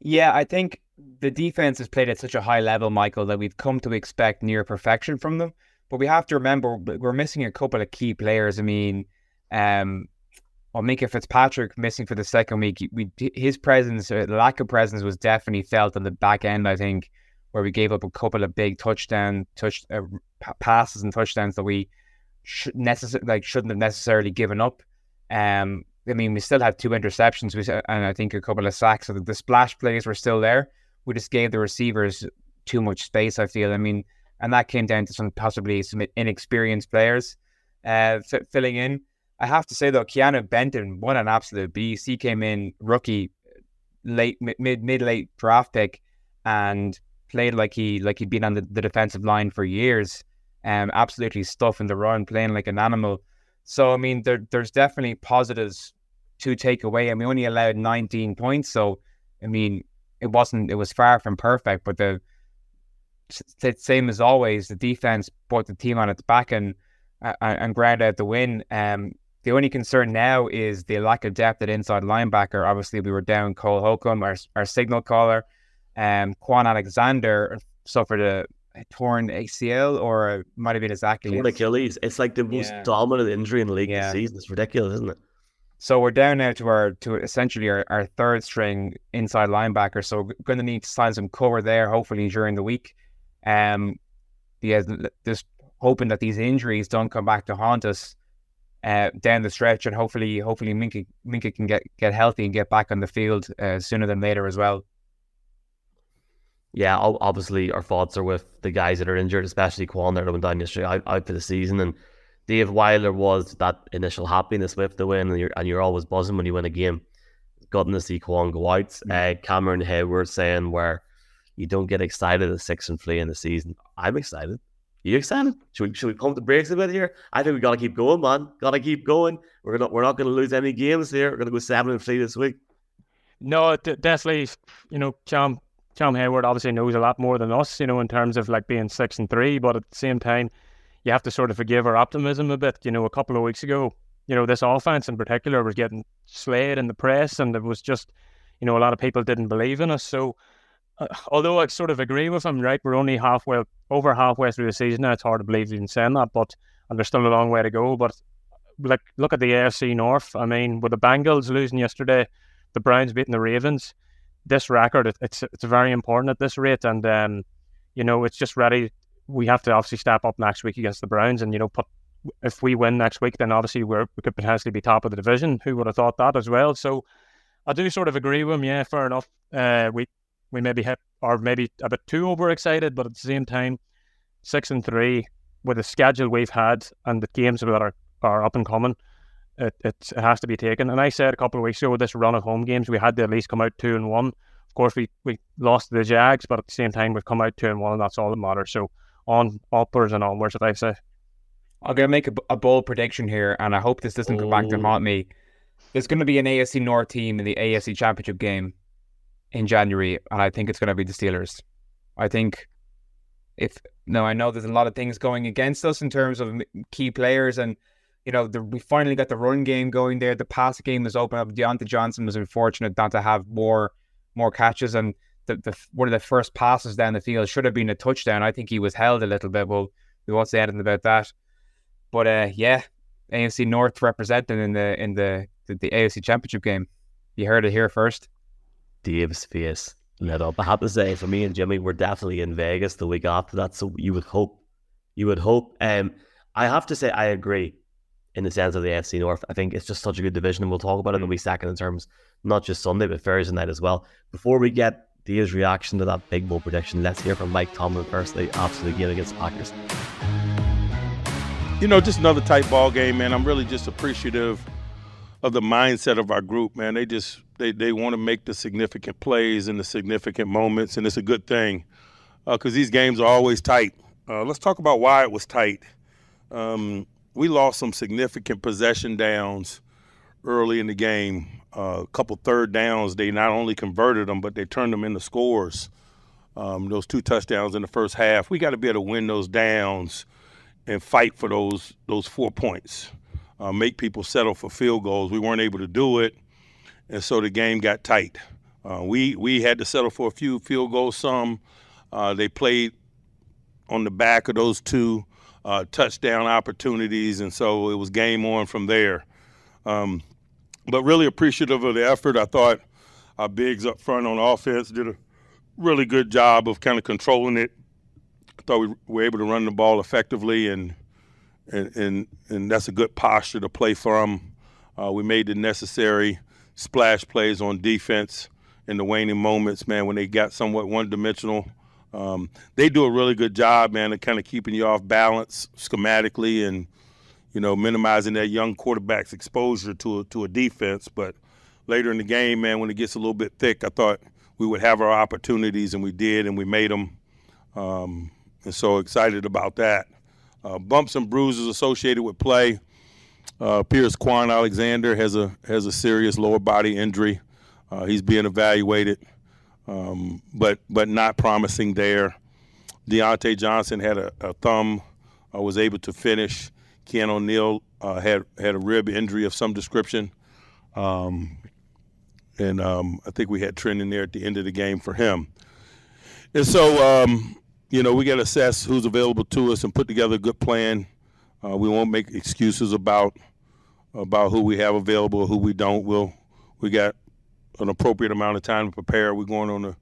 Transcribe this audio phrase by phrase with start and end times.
[0.00, 0.80] Yeah, I think
[1.20, 4.42] the defense has played at such a high level, Michael, that we've come to expect
[4.42, 5.52] near perfection from them.
[5.88, 8.58] But we have to remember we're missing a couple of key players.
[8.58, 9.06] I mean,
[9.50, 10.08] um,
[10.78, 12.88] well, Minkah Fitzpatrick missing for the second week.
[12.92, 16.68] We his presence, uh, the lack of presence, was definitely felt on the back end.
[16.68, 17.10] I think
[17.50, 20.02] where we gave up a couple of big touchdown touch uh,
[20.60, 21.88] passes and touchdowns that we
[22.44, 24.84] should necessarily like shouldn't have necessarily given up.
[25.32, 28.72] Um, I mean, we still had two interceptions, uh, and I think a couple of
[28.72, 29.08] sacks.
[29.08, 30.70] So the, the splash plays were still there.
[31.06, 32.24] We just gave the receivers
[32.66, 33.40] too much space.
[33.40, 33.72] I feel.
[33.72, 34.04] I mean,
[34.38, 37.36] and that came down to some possibly some inexperienced players
[37.84, 39.00] uh, f- filling in.
[39.40, 42.06] I have to say though, Keeanu Benton, what an absolute beast.
[42.06, 43.30] He came in rookie,
[44.04, 46.00] late mid mid late draft pick,
[46.44, 50.24] and played like he like he'd been on the, the defensive line for years,
[50.64, 53.22] um, absolutely stuffing the run, playing like an animal.
[53.64, 55.92] So I mean, there there's definitely positives
[56.40, 57.08] to take away.
[57.08, 58.98] Mean, we only allowed 19 points, so
[59.42, 59.84] I mean,
[60.20, 62.20] it wasn't it was far from perfect, but the
[63.76, 66.74] same as always, the defense brought the team on its back and
[67.22, 68.64] uh, and ground out the win.
[68.70, 69.12] Um,
[69.44, 72.66] the only concern now is the lack of depth at inside linebacker.
[72.66, 75.44] Obviously, we were down Cole Holcomb, our, our signal caller.
[75.96, 81.34] Um, Kwon Alexander suffered a, a torn ACL or it might have been his Achilles.
[81.34, 81.98] Torn Achilles.
[82.02, 82.82] It's like the most yeah.
[82.82, 84.12] dominant injury in the league yeah.
[84.12, 84.36] this season.
[84.36, 85.18] It's ridiculous, isn't it?
[85.78, 90.04] So we're down now to our to essentially our, our third string inside linebacker.
[90.04, 92.94] So we're going to need to sign some cover there, hopefully during the week.
[93.46, 93.96] Um,
[94.60, 94.82] yeah,
[95.24, 95.46] just
[95.78, 98.16] hoping that these injuries don't come back to haunt us
[98.88, 102.70] uh, down the stretch, and hopefully, hopefully Minkah, Minkah can get get healthy and get
[102.70, 104.84] back on the field uh, sooner than later as well.
[106.72, 110.42] Yeah, obviously our thoughts are with the guys that are injured, especially Kwon that went
[110.42, 111.94] down yesterday out, out for the season, and
[112.46, 116.38] Dave Wilder was that initial happiness with the win, and you're, and you're always buzzing
[116.38, 117.02] when you win a game.
[117.68, 118.88] Gotten to see Kwon go out.
[118.88, 119.10] Mm-hmm.
[119.10, 121.02] Uh, Cameron Heyward saying where
[121.56, 123.76] you don't get excited at six and three in the season.
[123.98, 124.60] I'm excited.
[125.08, 125.54] You excited?
[125.72, 127.14] Should we should we pump the brakes a bit here?
[127.32, 128.48] I think we gotta keep going, man.
[128.60, 129.38] Gotta keep going.
[129.62, 131.30] We're not we're not gonna lose any games here.
[131.30, 132.56] We're gonna go seven and three this week.
[133.40, 134.48] No, definitely.
[134.90, 135.60] You know, Cham
[135.96, 137.80] Cham Heyward obviously knows a lot more than us.
[137.80, 140.50] You know, in terms of like being six and three, but at the same time
[141.04, 142.78] you have to sort of forgive our optimism a bit.
[142.82, 143.94] You know, a couple of weeks ago,
[144.26, 147.80] you know, this offense in particular was getting slayed in the press, and it was
[147.80, 148.12] just,
[148.60, 150.02] you know, a lot of people didn't believe in us.
[150.02, 150.36] So,
[151.28, 154.72] although I sort of agree with him, right, we're only halfway over halfway through the
[154.72, 155.12] season now.
[155.12, 156.54] It's hard to believe even saying that, but
[156.90, 157.96] and there's still a long way to go.
[157.96, 158.12] But
[158.78, 160.34] like, look at the AFC North.
[160.36, 162.26] I mean, with the Bengals losing yesterday,
[162.72, 163.94] the Browns beating the Ravens.
[164.46, 167.44] This record, it, it's it's very important at this rate, and um,
[167.94, 168.90] you know, it's just ready
[169.28, 171.86] we have to obviously step up next week against the Browns, and you know, put
[172.42, 175.16] if we win next week, then obviously we're, we could potentially be top of the
[175.16, 175.60] division.
[175.64, 176.74] Who would have thought that as well?
[176.74, 177.04] So
[177.66, 178.64] I do sort of agree with him.
[178.64, 179.28] Yeah, fair enough.
[179.52, 180.06] Uh, we
[180.50, 183.78] we maybe hit or maybe a bit too overexcited, but at the same time,
[184.42, 185.26] six and three
[185.64, 188.96] with the schedule we've had and the games that are, are up and coming,
[189.58, 190.90] it, it, it has to be taken.
[190.90, 192.98] And I said a couple of weeks ago with this run of home games, we
[192.98, 194.28] had to at least come out two and one.
[194.28, 197.56] Of course, we, we lost the Jags, but at the same time, we've come out
[197.56, 198.70] two and one, and that's all that matters.
[198.70, 198.90] So
[199.26, 200.94] on uppers and onwards, should I say?
[201.82, 204.50] I'm going to make a, a, bold prediction here, and I hope this doesn't come
[204.50, 204.82] back to oh.
[204.82, 205.28] haunt me.
[205.92, 208.74] There's going to be an AFC North team in the AFC Championship game
[209.52, 211.60] in January, and I think it's going to be the Steelers.
[212.16, 212.66] I think
[213.56, 216.60] if no, I know there's a lot of things going against us in terms of
[216.90, 217.76] key players, and
[218.24, 220.34] you know the, we finally got the run game going there.
[220.34, 221.52] The pass game was open up.
[221.52, 223.92] Diontae Johnson was unfortunate not to have more
[224.34, 225.14] more catches, and
[225.46, 228.42] the, the one of the first passes down the field should have been a touchdown.
[228.42, 229.68] I think he was held a little bit.
[229.68, 229.88] Well,
[230.26, 231.32] we won't say anything about that.
[232.10, 232.82] But uh, yeah,
[233.32, 236.86] AFC North representing in the in the, the, the AFC Championship game.
[237.36, 238.28] You heard it here first.
[239.02, 240.54] Dave's face lit up.
[240.58, 243.56] I have to say, for me and Jimmy, we're definitely in Vegas the week after
[243.56, 243.74] that.
[243.74, 244.62] So you would hope,
[245.14, 245.76] you would hope.
[245.80, 246.12] Um,
[246.54, 247.74] I have to say, I agree
[248.34, 249.44] in the sense of the AFC North.
[249.48, 251.26] I think it's just such a good division, and we'll talk about it in the
[251.26, 251.30] mm.
[251.30, 252.08] week second in terms
[252.44, 254.06] not just Sunday but Thursday night as well.
[254.30, 257.02] Before we get Dave's reaction to that big bowl prediction.
[257.02, 258.34] Let's hear from Mike Tomlin first.
[258.34, 259.74] The absolute game against the Packers.
[261.82, 263.34] You know, just another tight ball game, man.
[263.34, 264.58] I'm really just appreciative
[265.42, 266.94] of the mindset of our group, man.
[266.94, 271.06] They just they, they want to make the significant plays and the significant moments, and
[271.06, 271.84] it's a good thing
[272.44, 273.94] because uh, these games are always tight.
[274.28, 275.82] Uh, let's talk about why it was tight.
[276.50, 279.80] Um, we lost some significant possession downs
[280.44, 284.64] early in the game a couple third downs, they not only converted them, but they
[284.64, 285.90] turned them into scores.
[286.56, 289.26] Um, those two touchdowns in the first half, we got to be able to win
[289.26, 290.26] those downs
[290.86, 293.10] and fight for those those four points.
[293.60, 295.30] Uh, make people settle for field goals.
[295.30, 296.36] We weren't able to do it,
[297.08, 298.38] and so the game got tight.
[298.84, 301.16] Uh, we we had to settle for a few field goals.
[301.16, 301.60] Some
[302.12, 302.92] uh, they played
[303.88, 305.24] on the back of those two
[305.64, 309.24] uh, touchdown opportunities, and so it was game on from there.
[309.84, 310.22] Um,
[310.86, 312.36] but really appreciative of the effort.
[312.36, 312.80] I thought
[313.38, 315.14] our bigs up front on offense did a
[315.76, 317.70] really good job of kind of controlling it.
[318.58, 320.94] I thought we were able to run the ball effectively, and
[321.70, 324.52] and and, and that's a good posture to play from.
[325.00, 326.40] Uh, we made the necessary
[326.78, 328.48] splash plays on defense
[328.86, 331.68] in the waning moments, man, when they got somewhat one-dimensional.
[332.14, 335.68] Um, they do a really good job, man, of kind of keeping you off balance
[335.76, 336.86] schematically and–
[337.52, 341.08] you know, minimizing that young quarterback's exposure to a, to a defense.
[341.08, 341.34] But
[341.86, 344.20] later in the game, man, when it gets a little bit thick, I thought
[344.58, 347.16] we would have our opportunities, and we did, and we made them.
[347.74, 348.30] Um,
[348.64, 350.06] and so excited about that.
[350.64, 352.80] Uh, bumps and bruises associated with play.
[353.60, 357.40] Uh, Pierce Kwon Alexander has a has a serious lower body injury.
[357.90, 359.18] Uh, he's being evaluated,
[359.86, 362.36] um, but but not promising there.
[363.08, 365.02] Diontae Johnson had a, a thumb,
[365.54, 366.70] uh, was able to finish.
[367.04, 370.30] Ken O'Neill uh, had had a rib injury of some description,
[370.94, 371.56] um,
[372.58, 375.00] and um, I think we had Trent in there at the end of the game
[375.00, 375.48] for him.
[376.54, 377.56] And so, um,
[377.90, 380.58] you know, we got to assess who's available to us and put together a good
[380.60, 381.06] plan.
[381.64, 383.36] Uh, we won't make excuses about
[384.14, 386.04] about who we have available, who we don't.
[386.04, 386.32] We'll
[386.80, 387.16] we got
[387.80, 389.34] an appropriate amount of time to prepare.
[389.34, 389.96] We're going on a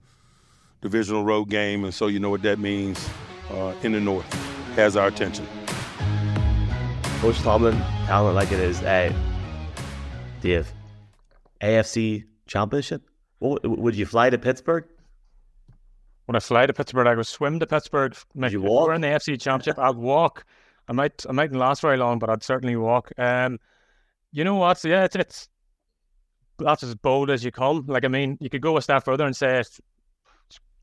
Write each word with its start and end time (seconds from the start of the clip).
divisional 0.81 1.25
road 1.25 1.49
game, 1.49 1.85
and 1.85 1.95
so 1.95 2.07
you 2.07 2.19
know 2.19 2.31
what 2.31 2.43
that 2.43 2.59
means 2.59 3.09
uh, 3.51 3.75
in 3.83 3.93
the 3.93 4.01
north 4.01 4.31
has 4.75 4.97
our 4.97 5.09
attention. 5.09 5.47
Coach 7.21 7.39
Tomlin, 7.39 7.77
talent 8.07 8.35
like 8.35 8.53
it 8.53 8.61
is. 8.61 8.79
Hey, 8.81 9.15
Dave, 10.43 10.71
AFC 11.63 12.25
Championship. 12.47 13.03
Would 13.41 13.97
you 13.97 14.07
fly 14.07 14.31
to 14.31 14.39
Pittsburgh? 14.39 14.85
When 16.27 16.37
I 16.37 16.41
fly 16.41 16.67
to 16.67 16.73
Pittsburgh, 16.73 17.07
I 17.07 17.15
go 17.15 17.23
swim 17.23 17.61
to 17.61 17.67
Pittsburgh. 17.67 18.17
Would 18.35 18.53
you 18.53 18.61
walk? 18.61 18.89
We're 18.89 18.95
in 18.95 19.01
the 19.01 19.09
AFC 19.09 19.41
Championship. 19.41 19.79
I'd 19.79 19.97
walk. 19.97 20.45
I 20.89 20.93
might, 20.93 21.25
I 21.29 21.33
mightn't 21.33 21.59
last 21.59 21.83
very 21.83 21.97
long, 21.97 22.19
but 22.19 22.31
I'd 22.31 22.43
certainly 22.43 22.77
walk. 22.77 23.13
Um, 23.19 23.59
you 24.33 24.45
know 24.45 24.55
what? 24.55 24.83
Yeah, 24.85 25.05
it's 25.05 25.17
it's 25.17 25.49
that's 26.59 26.83
as 26.83 26.95
bold 26.95 27.31
as 27.31 27.45
you 27.45 27.51
come. 27.51 27.85
Like 27.87 28.05
I 28.05 28.09
mean, 28.09 28.39
you 28.41 28.51
could 28.51 28.63
go 28.63 28.77
a 28.77 28.83
step 28.83 29.05
further 29.05 29.25
and 29.25 29.37
say, 29.37 29.63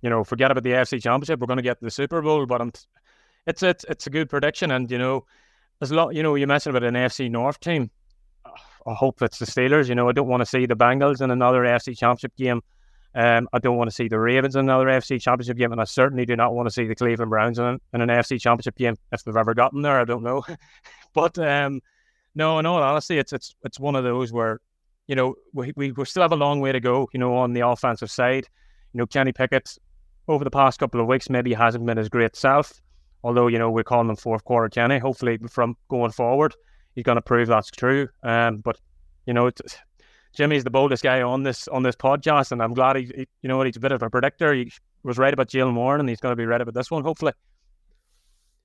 you 0.01 0.09
know, 0.09 0.23
forget 0.23 0.51
about 0.51 0.63
the 0.63 0.71
AFC 0.71 1.01
Championship. 1.01 1.39
We're 1.39 1.47
going 1.47 1.57
to 1.57 1.63
get 1.63 1.79
the 1.79 1.91
Super 1.91 2.21
Bowl, 2.21 2.45
but 2.45 2.61
I'm, 2.61 2.71
it's 3.47 3.63
it's 3.63 3.85
it's 3.89 4.07
a 4.07 4.09
good 4.09 4.29
prediction, 4.29 4.71
and 4.71 4.89
you 4.91 4.97
know, 4.97 5.25
there's 5.79 5.91
a 5.91 5.95
lot. 5.95 6.15
You 6.15 6.23
know, 6.23 6.35
you 6.35 6.47
mentioned 6.47 6.75
about 6.75 6.87
an 6.87 6.95
AFC 6.95 7.29
North 7.31 7.59
team. 7.59 7.89
I 8.85 8.93
hope 8.93 9.21
it's 9.21 9.39
the 9.39 9.45
Steelers. 9.45 9.87
You 9.87 9.95
know, 9.95 10.09
I 10.09 10.11
don't 10.11 10.27
want 10.27 10.41
to 10.41 10.45
see 10.45 10.65
the 10.65 10.75
Bengals 10.75 11.21
in 11.21 11.31
another 11.31 11.61
AFC 11.61 11.97
Championship 11.97 12.35
game. 12.35 12.61
Um, 13.15 13.47
I 13.53 13.59
don't 13.59 13.77
want 13.77 13.89
to 13.89 13.95
see 13.95 14.07
the 14.07 14.19
Ravens 14.19 14.55
in 14.55 14.61
another 14.61 14.85
AFC 14.87 15.21
Championship 15.21 15.57
game, 15.57 15.71
and 15.71 15.79
I 15.79 15.83
certainly 15.83 16.25
do 16.25 16.35
not 16.35 16.55
want 16.55 16.67
to 16.67 16.71
see 16.71 16.85
the 16.85 16.95
Cleveland 16.95 17.29
Browns 17.29 17.59
in, 17.59 17.79
in 17.93 18.01
an 18.01 18.09
AFC 18.09 18.41
Championship 18.41 18.75
game 18.75 18.95
if 19.11 19.23
they've 19.23 19.35
ever 19.35 19.53
gotten 19.53 19.81
there. 19.81 19.99
I 19.99 20.05
don't 20.05 20.23
know, 20.23 20.43
but 21.13 21.37
um, 21.37 21.81
no, 22.35 22.59
in 22.59 22.65
all 22.65 22.81
honesty, 22.81 23.17
it's 23.19 23.33
it's 23.33 23.55
it's 23.63 23.79
one 23.79 23.95
of 23.95 24.03
those 24.03 24.31
where 24.31 24.59
you 25.07 25.15
know 25.15 25.35
we, 25.53 25.73
we 25.75 25.91
we 25.91 26.05
still 26.05 26.23
have 26.23 26.31
a 26.31 26.37
long 26.37 26.59
way 26.59 26.71
to 26.71 26.79
go. 26.79 27.07
You 27.13 27.19
know, 27.19 27.35
on 27.35 27.53
the 27.53 27.67
offensive 27.67 28.09
side, 28.09 28.47
you 28.93 28.97
know 28.97 29.05
Kenny 29.05 29.31
Pickett 29.31 29.77
over 30.27 30.43
the 30.43 30.51
past 30.51 30.79
couple 30.79 31.01
of 31.01 31.07
weeks 31.07 31.29
maybe 31.29 31.53
hasn't 31.53 31.85
been 31.85 31.97
his 31.97 32.09
great 32.09 32.35
self. 32.35 32.81
Although 33.23 33.47
you 33.47 33.59
know 33.59 33.69
we're 33.69 33.83
calling 33.83 34.09
him 34.09 34.15
fourth 34.15 34.43
quarter 34.43 34.69
Kenny. 34.69 34.97
Hopefully, 34.97 35.37
from 35.49 35.77
going 35.87 36.11
forward, 36.11 36.55
he's 36.95 37.03
going 37.03 37.17
to 37.17 37.21
prove 37.21 37.47
that's 37.47 37.69
true. 37.69 38.09
Um, 38.23 38.57
but 38.57 38.79
you 39.27 39.33
know, 39.33 39.51
Jimmy's 40.33 40.63
the 40.63 40.71
boldest 40.71 41.03
guy 41.03 41.21
on 41.21 41.43
this 41.43 41.67
on 41.67 41.83
this 41.83 41.95
podcast, 41.95 42.51
and 42.51 42.61
I'm 42.61 42.73
glad 42.73 42.95
he, 42.95 43.03
he 43.03 43.27
you 43.41 43.49
know, 43.49 43.61
he's 43.61 43.77
a 43.77 43.79
bit 43.79 43.91
of 43.91 44.01
a 44.01 44.09
predictor. 44.09 44.53
He 44.53 44.71
was 45.03 45.17
right 45.17 45.33
about 45.33 45.49
Jaylen 45.49 45.75
Warren, 45.75 45.99
and 45.99 46.09
he's 46.09 46.19
going 46.19 46.31
to 46.31 46.35
be 46.35 46.45
right 46.45 46.61
about 46.61 46.73
this 46.73 46.89
one. 46.89 47.03
Hopefully 47.03 47.33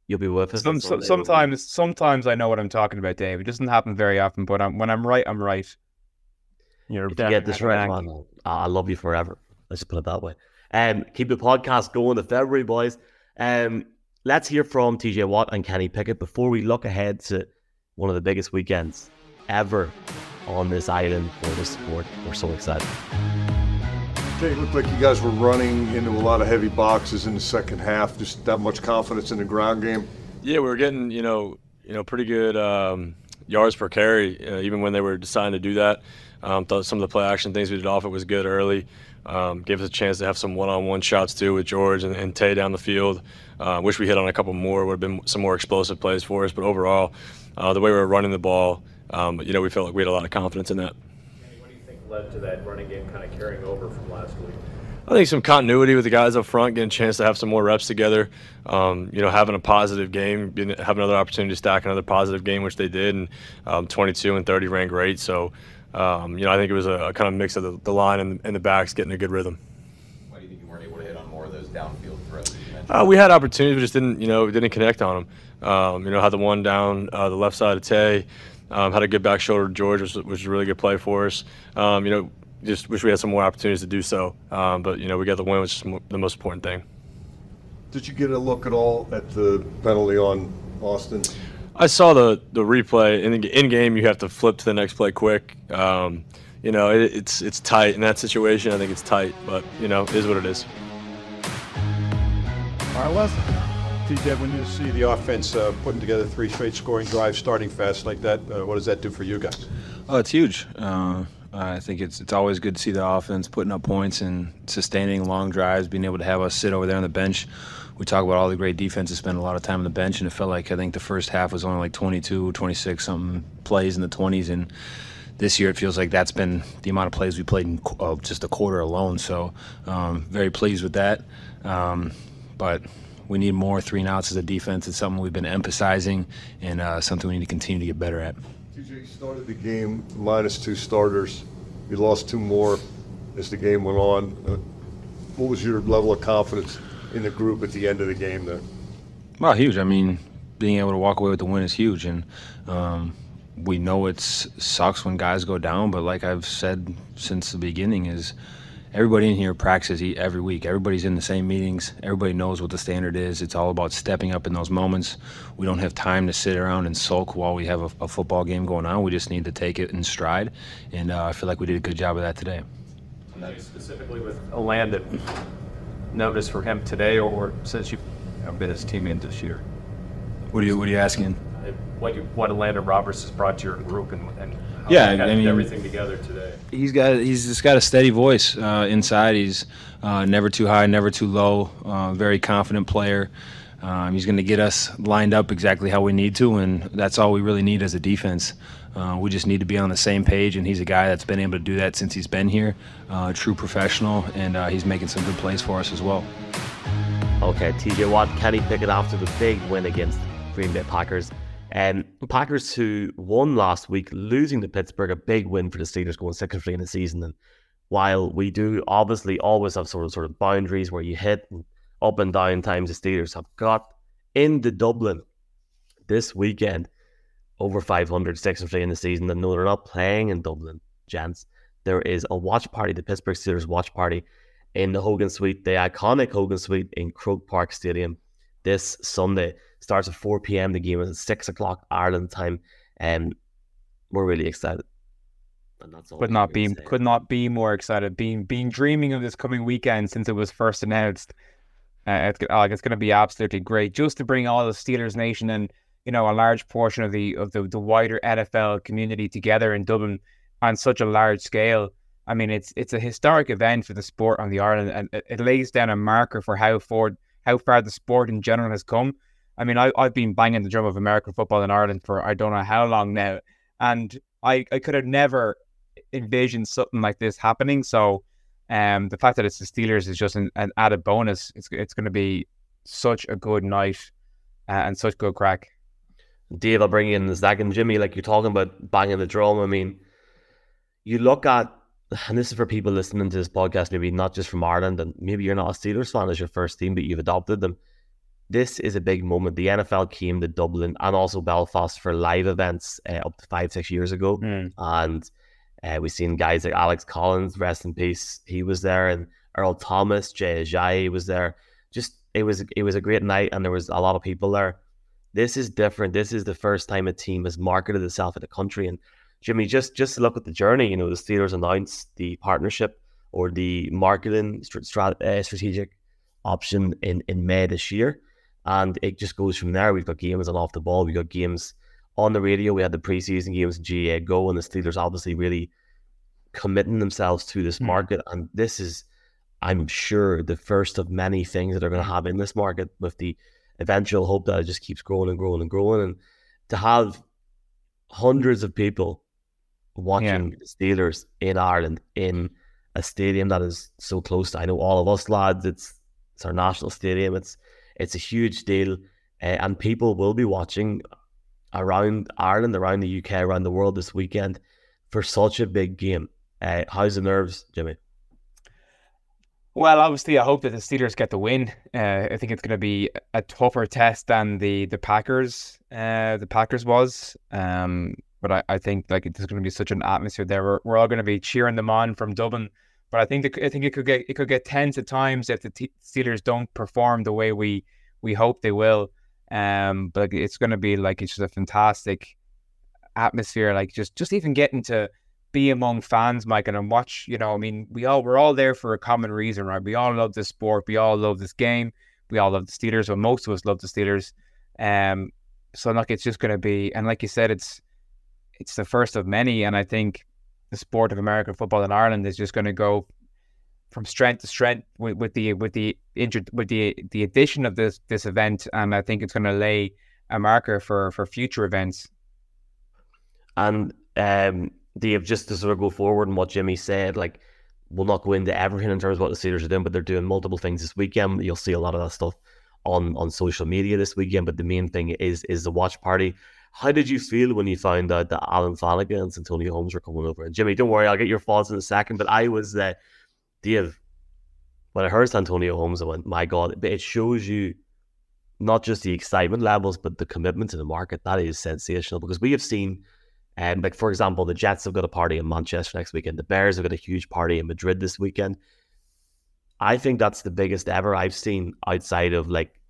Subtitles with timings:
[0.08, 0.62] you'll be with us.
[0.62, 3.40] Some, so, sometimes, sometimes I know what I'm talking about, Dave.
[3.40, 5.76] It doesn't happen very often, but I'm, when I'm right, I'm right.
[6.88, 9.38] You're if you get this right, man, I love you forever.
[9.68, 10.34] Let's just put it that way.
[10.72, 12.96] Um, keep the podcast going to February, boys.
[13.38, 13.84] Um,
[14.24, 17.46] let's hear from TJ Watt and Kenny Pickett before we look ahead to
[17.96, 19.10] one of the biggest weekends
[19.50, 19.90] ever
[20.48, 22.06] on this island for the sport.
[22.26, 22.86] We're so excited.
[24.38, 27.34] Okay, it looked like you guys were running into a lot of heavy boxes in
[27.34, 28.16] the second half.
[28.18, 30.06] Just that much confidence in the ground game.
[30.42, 33.14] Yeah, we were getting you know you know pretty good um,
[33.46, 36.02] yards per carry, uh, even when they were deciding to do that.
[36.42, 38.86] Um, thought some of the play action things we did off it was good early.
[39.26, 42.34] Um, gave us a chance to have some one-on-one shots too with George and, and
[42.34, 43.20] Tay down the field.
[43.58, 44.86] Uh, wish we hit on a couple more.
[44.86, 46.52] Would have been some more explosive plays for us.
[46.52, 47.12] But overall,
[47.56, 50.02] uh, the way we were running the ball, um, you know, we felt like we
[50.02, 50.94] had a lot of confidence in that
[51.58, 54.36] What do you think led to that running game kind of carrying over from last
[54.38, 54.54] week?
[55.08, 57.48] I think some continuity with the guys up front, getting a chance to have some
[57.48, 58.28] more reps together.
[58.66, 62.44] Um, you know, having a positive game, being, having another opportunity to stack another positive
[62.44, 63.28] game, which they did, and
[63.66, 65.18] um, 22 and 30 ran great.
[65.18, 65.52] So,
[65.94, 67.92] um, you know, I think it was a, a kind of mix of the, the
[67.92, 69.58] line and, and, the backs getting a good rhythm.
[70.28, 72.54] Why do you think you weren't able to hit on more of those downfield throws?
[72.90, 75.24] Uh, we had opportunities, we just didn't, you know, didn't connect on
[75.62, 75.68] them.
[75.70, 78.26] Um, you know, had the one down uh, the left side of Tay.
[78.70, 80.96] Um, had a good back shoulder to George, which, which was a really good play
[80.96, 81.44] for us.
[81.76, 82.30] Um, you know,
[82.64, 84.34] just wish we had some more opportunities to do so.
[84.50, 86.82] Um, but you know, we got the win, which is the most important thing.
[87.90, 90.52] Did you get a look at all at the penalty on
[90.82, 91.22] Austin?
[91.74, 93.22] I saw the the replay.
[93.22, 95.56] In the, in game, you have to flip to the next play quick.
[95.70, 96.24] Um,
[96.62, 98.72] you know, it, it's it's tight in that situation.
[98.72, 100.66] I think it's tight, but you know, it is what it is.
[102.96, 103.77] All right, Les.
[104.08, 108.06] TJ, when you see the offense uh, putting together three straight scoring drives, starting fast
[108.06, 109.66] like that, uh, what does that do for you guys?
[110.08, 110.66] Oh, it's huge.
[110.76, 114.54] Uh, I think it's it's always good to see the offense putting up points and
[114.66, 117.46] sustaining long drives, being able to have us sit over there on the bench.
[117.98, 120.22] We talk about all the great defenses spend a lot of time on the bench,
[120.22, 123.44] and it felt like I think the first half was only like 22, 26 something
[123.64, 124.72] plays in the 20s, and
[125.36, 128.16] this year it feels like that's been the amount of plays we played in uh,
[128.16, 129.18] just a quarter alone.
[129.18, 129.52] So
[129.84, 131.20] um, very pleased with that.
[131.62, 132.12] Um,
[132.56, 132.80] but
[133.28, 134.88] we need more three and outs as a defense.
[134.88, 136.26] It's something we've been emphasizing
[136.60, 138.34] and uh, something we need to continue to get better at.
[138.76, 141.44] TJ started the game minus two starters.
[141.90, 142.78] You lost two more
[143.36, 144.44] as the game went on.
[144.46, 144.56] Uh,
[145.36, 146.78] what was your level of confidence
[147.14, 148.60] in the group at the end of the game there?
[149.38, 149.78] Well, huge.
[149.78, 150.18] I mean,
[150.58, 152.24] being able to walk away with the win is huge, and
[152.66, 153.14] um,
[153.56, 155.90] we know it sucks when guys go down.
[155.90, 158.34] But like I've said since the beginning, is
[158.98, 160.66] everybody in here practices every week.
[160.66, 161.92] Everybody's in the same meetings.
[162.02, 163.40] Everybody knows what the standard is.
[163.40, 165.18] It's all about stepping up in those moments.
[165.56, 168.42] We don't have time to sit around and sulk while we have a, a football
[168.42, 169.04] game going on.
[169.04, 170.50] We just need to take it in stride,
[170.90, 172.62] and uh, I feel like we did a good job of that today.
[173.36, 175.02] And specifically with a land that
[176.12, 177.98] noticed for him today, or since you
[178.48, 179.60] I've been his teammate this year.
[180.50, 181.34] What are you What are you asking?
[182.00, 184.56] What you, what Elandon Roberts has brought to your group and, and
[184.90, 186.54] Yeah, you I kept mean- everything together today.
[186.70, 189.34] He's got he's just got a steady voice uh, inside.
[189.36, 189.64] He's
[190.02, 191.70] uh, never too high, never too low.
[191.84, 193.30] Uh, very confident player.
[193.80, 197.16] Um, he's going to get us lined up exactly how we need to, and that's
[197.18, 198.54] all we really need as a defense.
[198.96, 201.24] Uh, we just need to be on the same page, and he's a guy that's
[201.24, 202.74] been able to do that since he's been here.
[203.08, 206.24] Uh, true professional, and uh, he's making some good plays for us as well.
[207.40, 210.18] Okay, TJ Watt, Kenny Pickett after the big win against
[210.54, 211.30] Green Bay Packers?
[211.70, 216.16] And Packers who won last week, losing to Pittsburgh, a big win for the Steelers
[216.16, 217.22] going six and three in the season.
[217.22, 217.34] And
[217.88, 221.64] while we do obviously always have sort of sort of boundaries where you hit and
[222.00, 223.86] up and down times, the Steelers have got
[224.34, 225.22] in the Dublin
[226.06, 226.88] this weekend
[227.60, 229.28] over 500, six and three in the season.
[229.30, 231.46] And no, they're not playing in Dublin, gents.
[231.84, 234.24] There is a watch party, the Pittsburgh Steelers watch party
[234.74, 238.16] in the Hogan Suite, the iconic Hogan Suite in Croke Park Stadium
[238.68, 239.54] this Sunday.
[239.80, 240.72] Starts at 4 p.m.
[240.72, 242.60] The game is at 6 o'clock Ireland time.
[242.98, 243.34] And
[244.10, 244.84] we're really excited.
[245.80, 246.84] And that's all could not can be say.
[246.84, 248.16] could not be more excited.
[248.16, 251.32] Being being dreaming of this coming weekend since it was first announced.
[252.06, 254.72] Uh, it's, oh, like, it's going to be absolutely great just to bring all the
[254.72, 255.72] Steelers nation and
[256.04, 259.84] you know a large portion of the of the, the wider NFL community together in
[259.84, 260.18] Dublin
[260.60, 261.90] on such a large scale.
[262.26, 265.24] I mean, it's it's a historic event for the sport on the Ireland, and it,
[265.30, 267.16] it lays down a marker for how forward
[267.48, 269.14] how far the sport in general has come.
[269.56, 272.34] I mean, I, I've been banging the drum of American football in Ireland for I
[272.34, 273.40] don't know how long now,
[273.80, 275.56] and I, I could have never
[276.12, 277.82] envisioned something like this happening.
[277.82, 278.22] So,
[278.68, 281.50] um, the fact that it's the Steelers is just an, an added bonus.
[281.56, 282.46] It's it's going to be
[282.84, 283.98] such a good night
[284.68, 285.68] uh, and such good crack.
[286.58, 289.58] Dave, I'll bring in Zach and Jimmy, like you're talking about banging the drum.
[289.58, 290.00] I mean,
[291.04, 291.72] you look at,
[292.28, 295.14] and this is for people listening to this podcast, maybe not just from Ireland, and
[295.18, 297.76] maybe you're not a Steelers fan as your first team, but you've adopted them.
[298.50, 299.56] This is a big moment.
[299.56, 303.72] The NFL came to Dublin and also Belfast for live events uh, up to five,
[303.72, 304.38] six years ago.
[304.78, 305.30] And
[305.82, 308.40] uh, we've seen guys like Alex Collins, rest in peace.
[308.46, 311.56] He was there, and Earl Thomas, Jay Ajayi was there.
[311.92, 314.50] Just it was it was a great night, and there was a lot of people
[314.50, 314.78] there.
[315.34, 316.14] This is different.
[316.14, 318.88] This is the first time a team has marketed itself in the country.
[318.88, 318.98] And
[319.40, 320.88] Jimmy, just just to look at the journey.
[320.88, 323.00] You know, the Steelers announced the partnership
[323.32, 325.96] or the marketing strat, uh, strategic
[326.44, 328.20] option in in May this year,
[328.64, 329.92] and it just goes from there.
[329.92, 331.04] We've got games on off the ball.
[331.04, 331.74] We've got games
[332.16, 332.72] on the radio.
[332.72, 335.70] We had the preseason games in GAAGO, and the Steelers obviously really
[336.52, 338.20] committing themselves to this market.
[338.26, 339.04] And this is,
[339.62, 342.88] I'm sure, the first of many things that are going to have in this market
[342.98, 343.36] with the
[343.78, 346.02] eventual hope that it just keeps growing and growing and growing.
[346.02, 346.16] And
[346.70, 347.22] to have
[348.10, 349.22] hundreds of people
[349.98, 352.50] watching the Steelers in Ireland in
[352.94, 355.94] a stadium that is so close to, I know all of us lads, it's
[356.34, 357.34] it's our national stadium.
[357.34, 357.56] It's
[357.96, 358.92] it's a huge deal,
[359.42, 361.02] uh, and people will be watching
[361.74, 364.60] around Ireland, around the UK, around the world this weekend
[365.10, 366.28] for such a big game.
[366.62, 367.96] Uh, how's the nerves, Jimmy?
[369.74, 371.72] Well, obviously, I hope that the Steelers get the win.
[371.94, 375.78] Uh, I think it's going to be a tougher test than the the Packers.
[375.90, 377.36] Uh, the Packers was.
[377.52, 380.62] Um, but I, I think like there's going to be such an atmosphere there.
[380.62, 382.70] We're, we're all going to be cheering them on from Dublin.
[383.10, 385.48] But I think the, I think it could get it could get tense at times
[385.48, 387.84] if the t- Steelers don't perform the way we
[388.22, 389.10] we hope they will.
[389.50, 392.36] Um, but it's going to be like it's just a fantastic
[393.16, 393.72] atmosphere.
[393.72, 395.08] Like just just even getting to
[395.52, 397.24] be among fans, Mike, and watch.
[397.28, 399.82] You know, I mean, we all we're all there for a common reason, right?
[399.82, 400.84] We all love this sport.
[400.86, 401.92] We all love this game.
[402.30, 404.32] We all love the Steelers, but most of us love the Steelers.
[404.78, 405.30] Um,
[405.74, 407.80] so like it's just going to be, and like you said, it's
[408.58, 410.24] it's the first of many, and I think
[410.70, 413.06] the sport of American football in Ireland is just going to go
[413.90, 417.76] from strength to strength with, with the with the intro, with the the addition of
[417.76, 419.92] this this event, and I think it's going to lay
[420.30, 422.08] a marker for for future events.
[423.56, 427.40] And um, Dave, just to sort of go forward and what Jimmy said, like
[427.90, 430.02] we'll not go into everything in terms of what the Steelers are doing, but they're
[430.02, 431.42] doing multiple things this weekend.
[431.42, 432.34] You'll see a lot of that stuff
[432.84, 434.46] on on social media this weekend.
[434.46, 436.34] But the main thing is is the watch party.
[436.72, 440.00] How did you feel when you found out that Alan Faneca and Santonio Holmes were
[440.00, 440.44] coming over?
[440.44, 442.16] And Jimmy, don't worry, I'll get your thoughts in a second.
[442.18, 442.94] But I was, uh,
[443.62, 443.98] Dave,
[444.92, 447.74] when I heard Antonio Holmes, I went, my God, but it shows you
[448.60, 451.22] not just the excitement levels, but the commitment to the market.
[451.24, 453.04] That is sensational because we have seen,
[453.56, 456.38] um, like for example, the Jets have got a party in Manchester next weekend.
[456.38, 458.56] The Bears have got a huge party in Madrid this weekend.
[459.80, 462.80] I think that's the biggest ever I've seen outside of like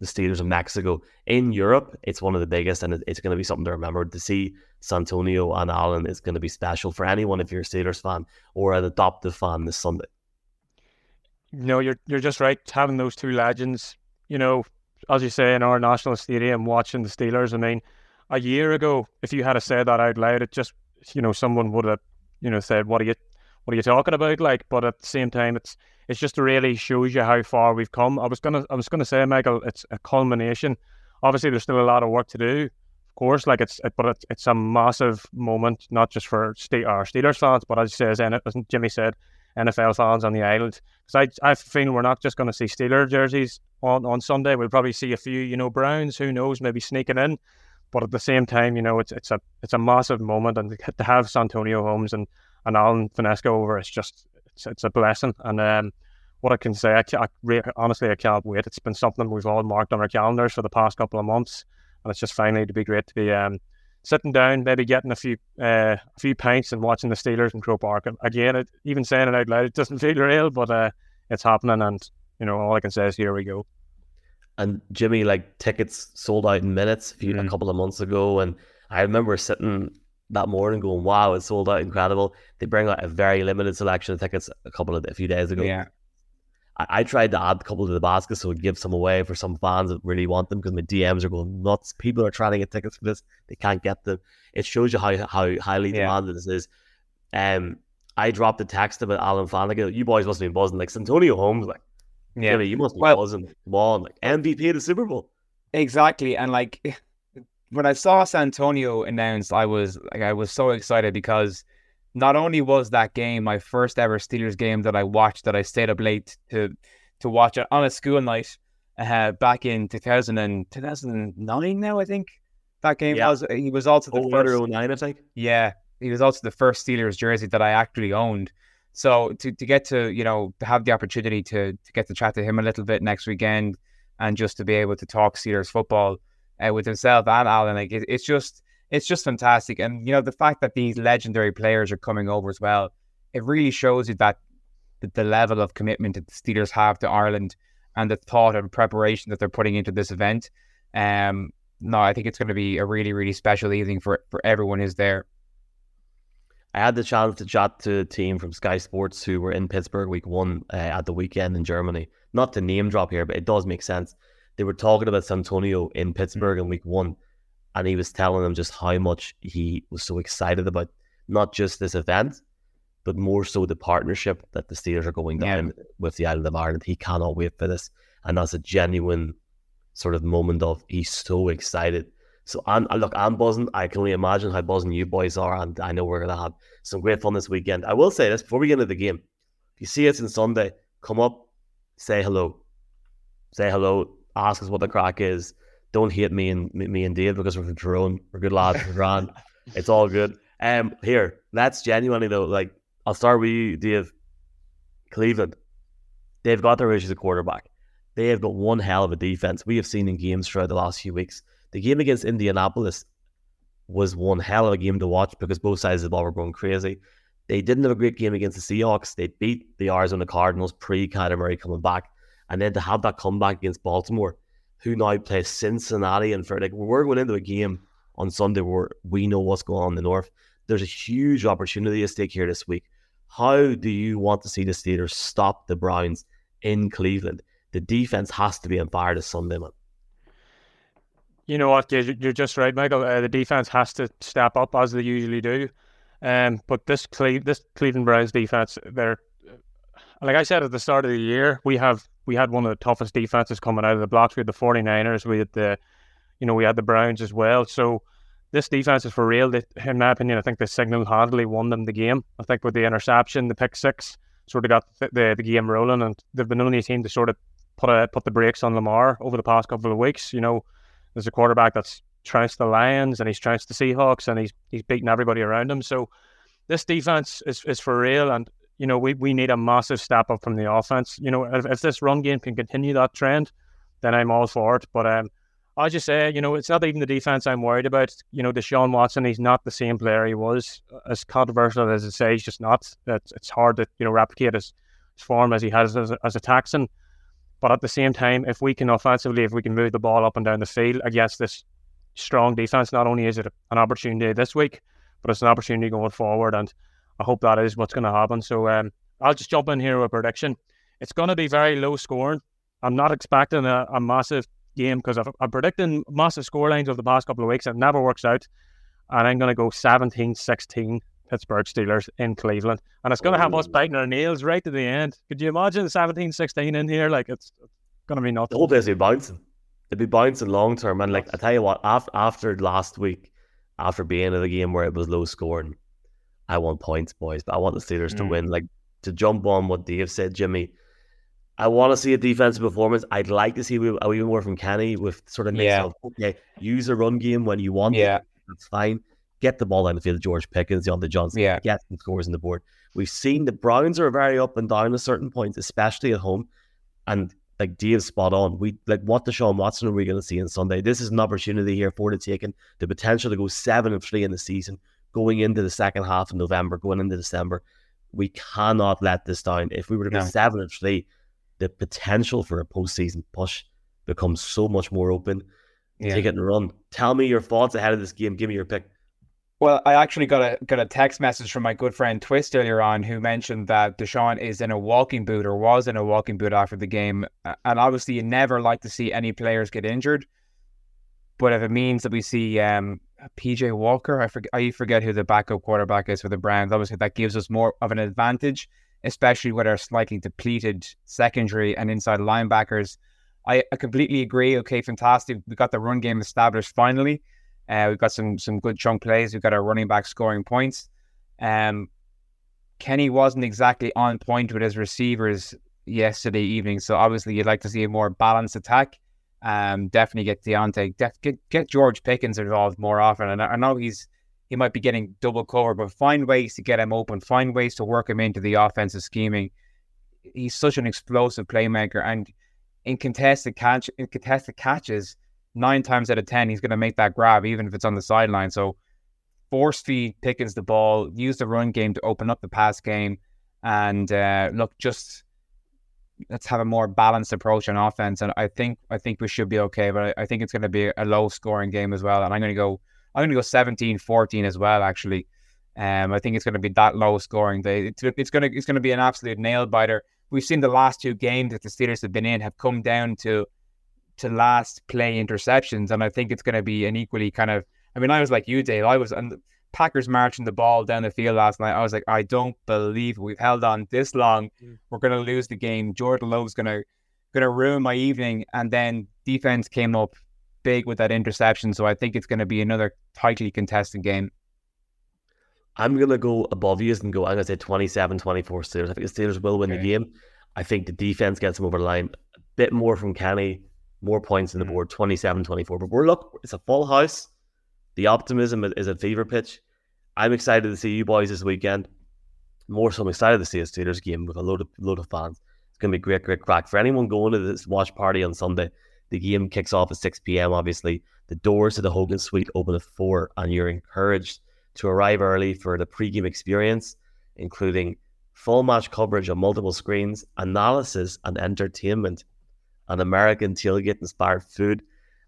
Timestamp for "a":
7.62-7.64, 18.30-18.40, 29.90-29.98, 31.80-31.82, 34.46-34.54, 45.12-45.16, 49.30-49.40, 49.72-49.78, 54.84-54.90, 65.10-65.16, 65.96-66.20, 77.12-77.16, 77.44-77.48, 83.02-83.08, 84.64-84.70, 85.08-85.14, 87.60-87.64, 98.60-98.64, 117.84-117.90, 132.58-132.62, 152.78-152.84, 158.00-158.04, 178.54-178.58, 209.12-209.16, 214.72-214.76, 217.90-217.96, 227.34-227.40, 230.82-230.86, 267.90-268.08, 271.26-271.30, 279.50-279.56, 296.36-296.40, 310.06-310.08, 313.64-313.86, 313.92-314.00, 342.14-342.18, 343.76-344.08, 346.88-346.96, 372.60-372.66, 380.42-380.64, 380.80-380.84, 384.70-384.78, 385.96-386.04, 417.84-417.88, 446.60-446.64, 450.96-451.04, 492.36-492.40, 496.52-496.58, 498.86-498.94, 503.60-503.64, 504.36-504.42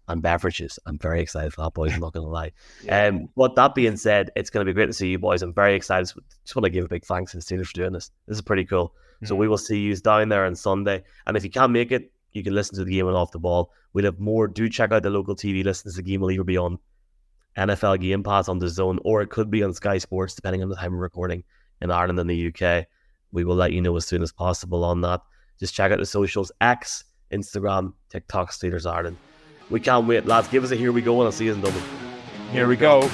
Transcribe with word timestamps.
and 0.07 0.21
beverages. 0.21 0.79
I'm 0.85 0.97
very 0.97 1.21
excited 1.21 1.53
for 1.53 1.61
that, 1.63 1.73
boys. 1.73 1.93
I'm 1.93 1.99
not 1.99 2.13
going 2.13 2.25
to 2.25 2.31
lie. 2.31 2.51
yeah. 2.83 3.07
Um, 3.07 3.29
but 3.35 3.55
that 3.55 3.75
being 3.75 3.97
said, 3.97 4.31
it's 4.35 4.49
going 4.49 4.65
to 4.65 4.69
be 4.69 4.73
great 4.73 4.87
to 4.87 4.93
see 4.93 5.09
you 5.09 5.19
boys. 5.19 5.41
I'm 5.41 5.53
very 5.53 5.75
excited. 5.75 6.11
Just 6.43 6.55
want 6.55 6.63
to 6.63 6.69
give 6.69 6.85
a 6.85 6.87
big 6.87 7.05
thanks 7.05 7.31
to 7.31 7.37
the 7.37 7.43
Steelers 7.43 7.67
for 7.67 7.73
doing 7.73 7.93
this. 7.93 8.11
This 8.27 8.37
is 8.37 8.41
pretty 8.41 8.65
cool. 8.65 8.89
Mm-hmm. 8.89 9.25
So 9.25 9.35
we 9.35 9.47
will 9.47 9.57
see 9.57 9.79
you 9.79 9.95
down 9.95 10.29
there 10.29 10.45
on 10.45 10.55
Sunday. 10.55 11.03
And 11.25 11.35
if 11.35 11.43
you 11.43 11.49
can't 11.49 11.71
make 11.71 11.91
it, 11.91 12.11
you 12.31 12.43
can 12.43 12.53
listen 12.53 12.77
to 12.77 12.83
the 12.83 12.91
game 12.91 13.07
and 13.07 13.17
off 13.17 13.31
the 13.31 13.39
ball. 13.39 13.71
We'll 13.93 14.05
have 14.05 14.19
more. 14.19 14.47
Do 14.47 14.69
check 14.69 14.91
out 14.91 15.03
the 15.03 15.09
local 15.09 15.35
TV 15.35 15.63
Listen 15.63 15.91
to 15.91 15.97
The 15.97 16.03
game 16.03 16.21
will 16.21 16.31
either 16.31 16.43
be 16.43 16.57
on 16.57 16.77
NFL 17.57 17.99
Game 17.99 18.23
Pass 18.23 18.47
on 18.47 18.59
DAZN, 18.59 18.99
or 19.03 19.21
it 19.21 19.29
could 19.29 19.49
be 19.49 19.63
on 19.63 19.73
Sky 19.73 19.97
Sports, 19.97 20.35
depending 20.35 20.61
on 20.61 20.69
the 20.69 20.75
time 20.75 20.93
of 20.93 20.99
recording 20.99 21.43
in 21.81 21.89
Ireland 21.89 22.19
and 22.19 22.29
the 22.29 22.53
UK. 22.53 22.85
We 23.31 23.43
will 23.43 23.55
let 23.55 23.73
you 23.73 23.81
know 23.81 23.95
as 23.97 24.05
soon 24.05 24.21
as 24.21 24.31
possible 24.31 24.83
on 24.83 25.01
that. 25.01 25.21
Just 25.59 25.73
check 25.73 25.91
out 25.91 25.97
the 25.97 26.05
socials. 26.05 26.51
X 26.61 27.03
Instagram, 27.31 27.93
TikTok, 28.09 28.51
Steelers 28.51 28.89
Ireland. 28.89 29.17
We 29.69 29.79
can't 29.79 30.07
wait, 30.07 30.25
lads. 30.25 30.47
Give 30.47 30.63
us 30.63 30.71
a 30.71 30.75
here 30.75 30.91
we 30.91 31.01
go, 31.01 31.19
and 31.19 31.25
I'll 31.25 31.31
see 31.31 31.45
you 31.45 31.53
in 31.53 31.61
Dublin. 31.61 31.83
Here 32.51 32.67
we 32.67 32.77
go. 32.77 33.09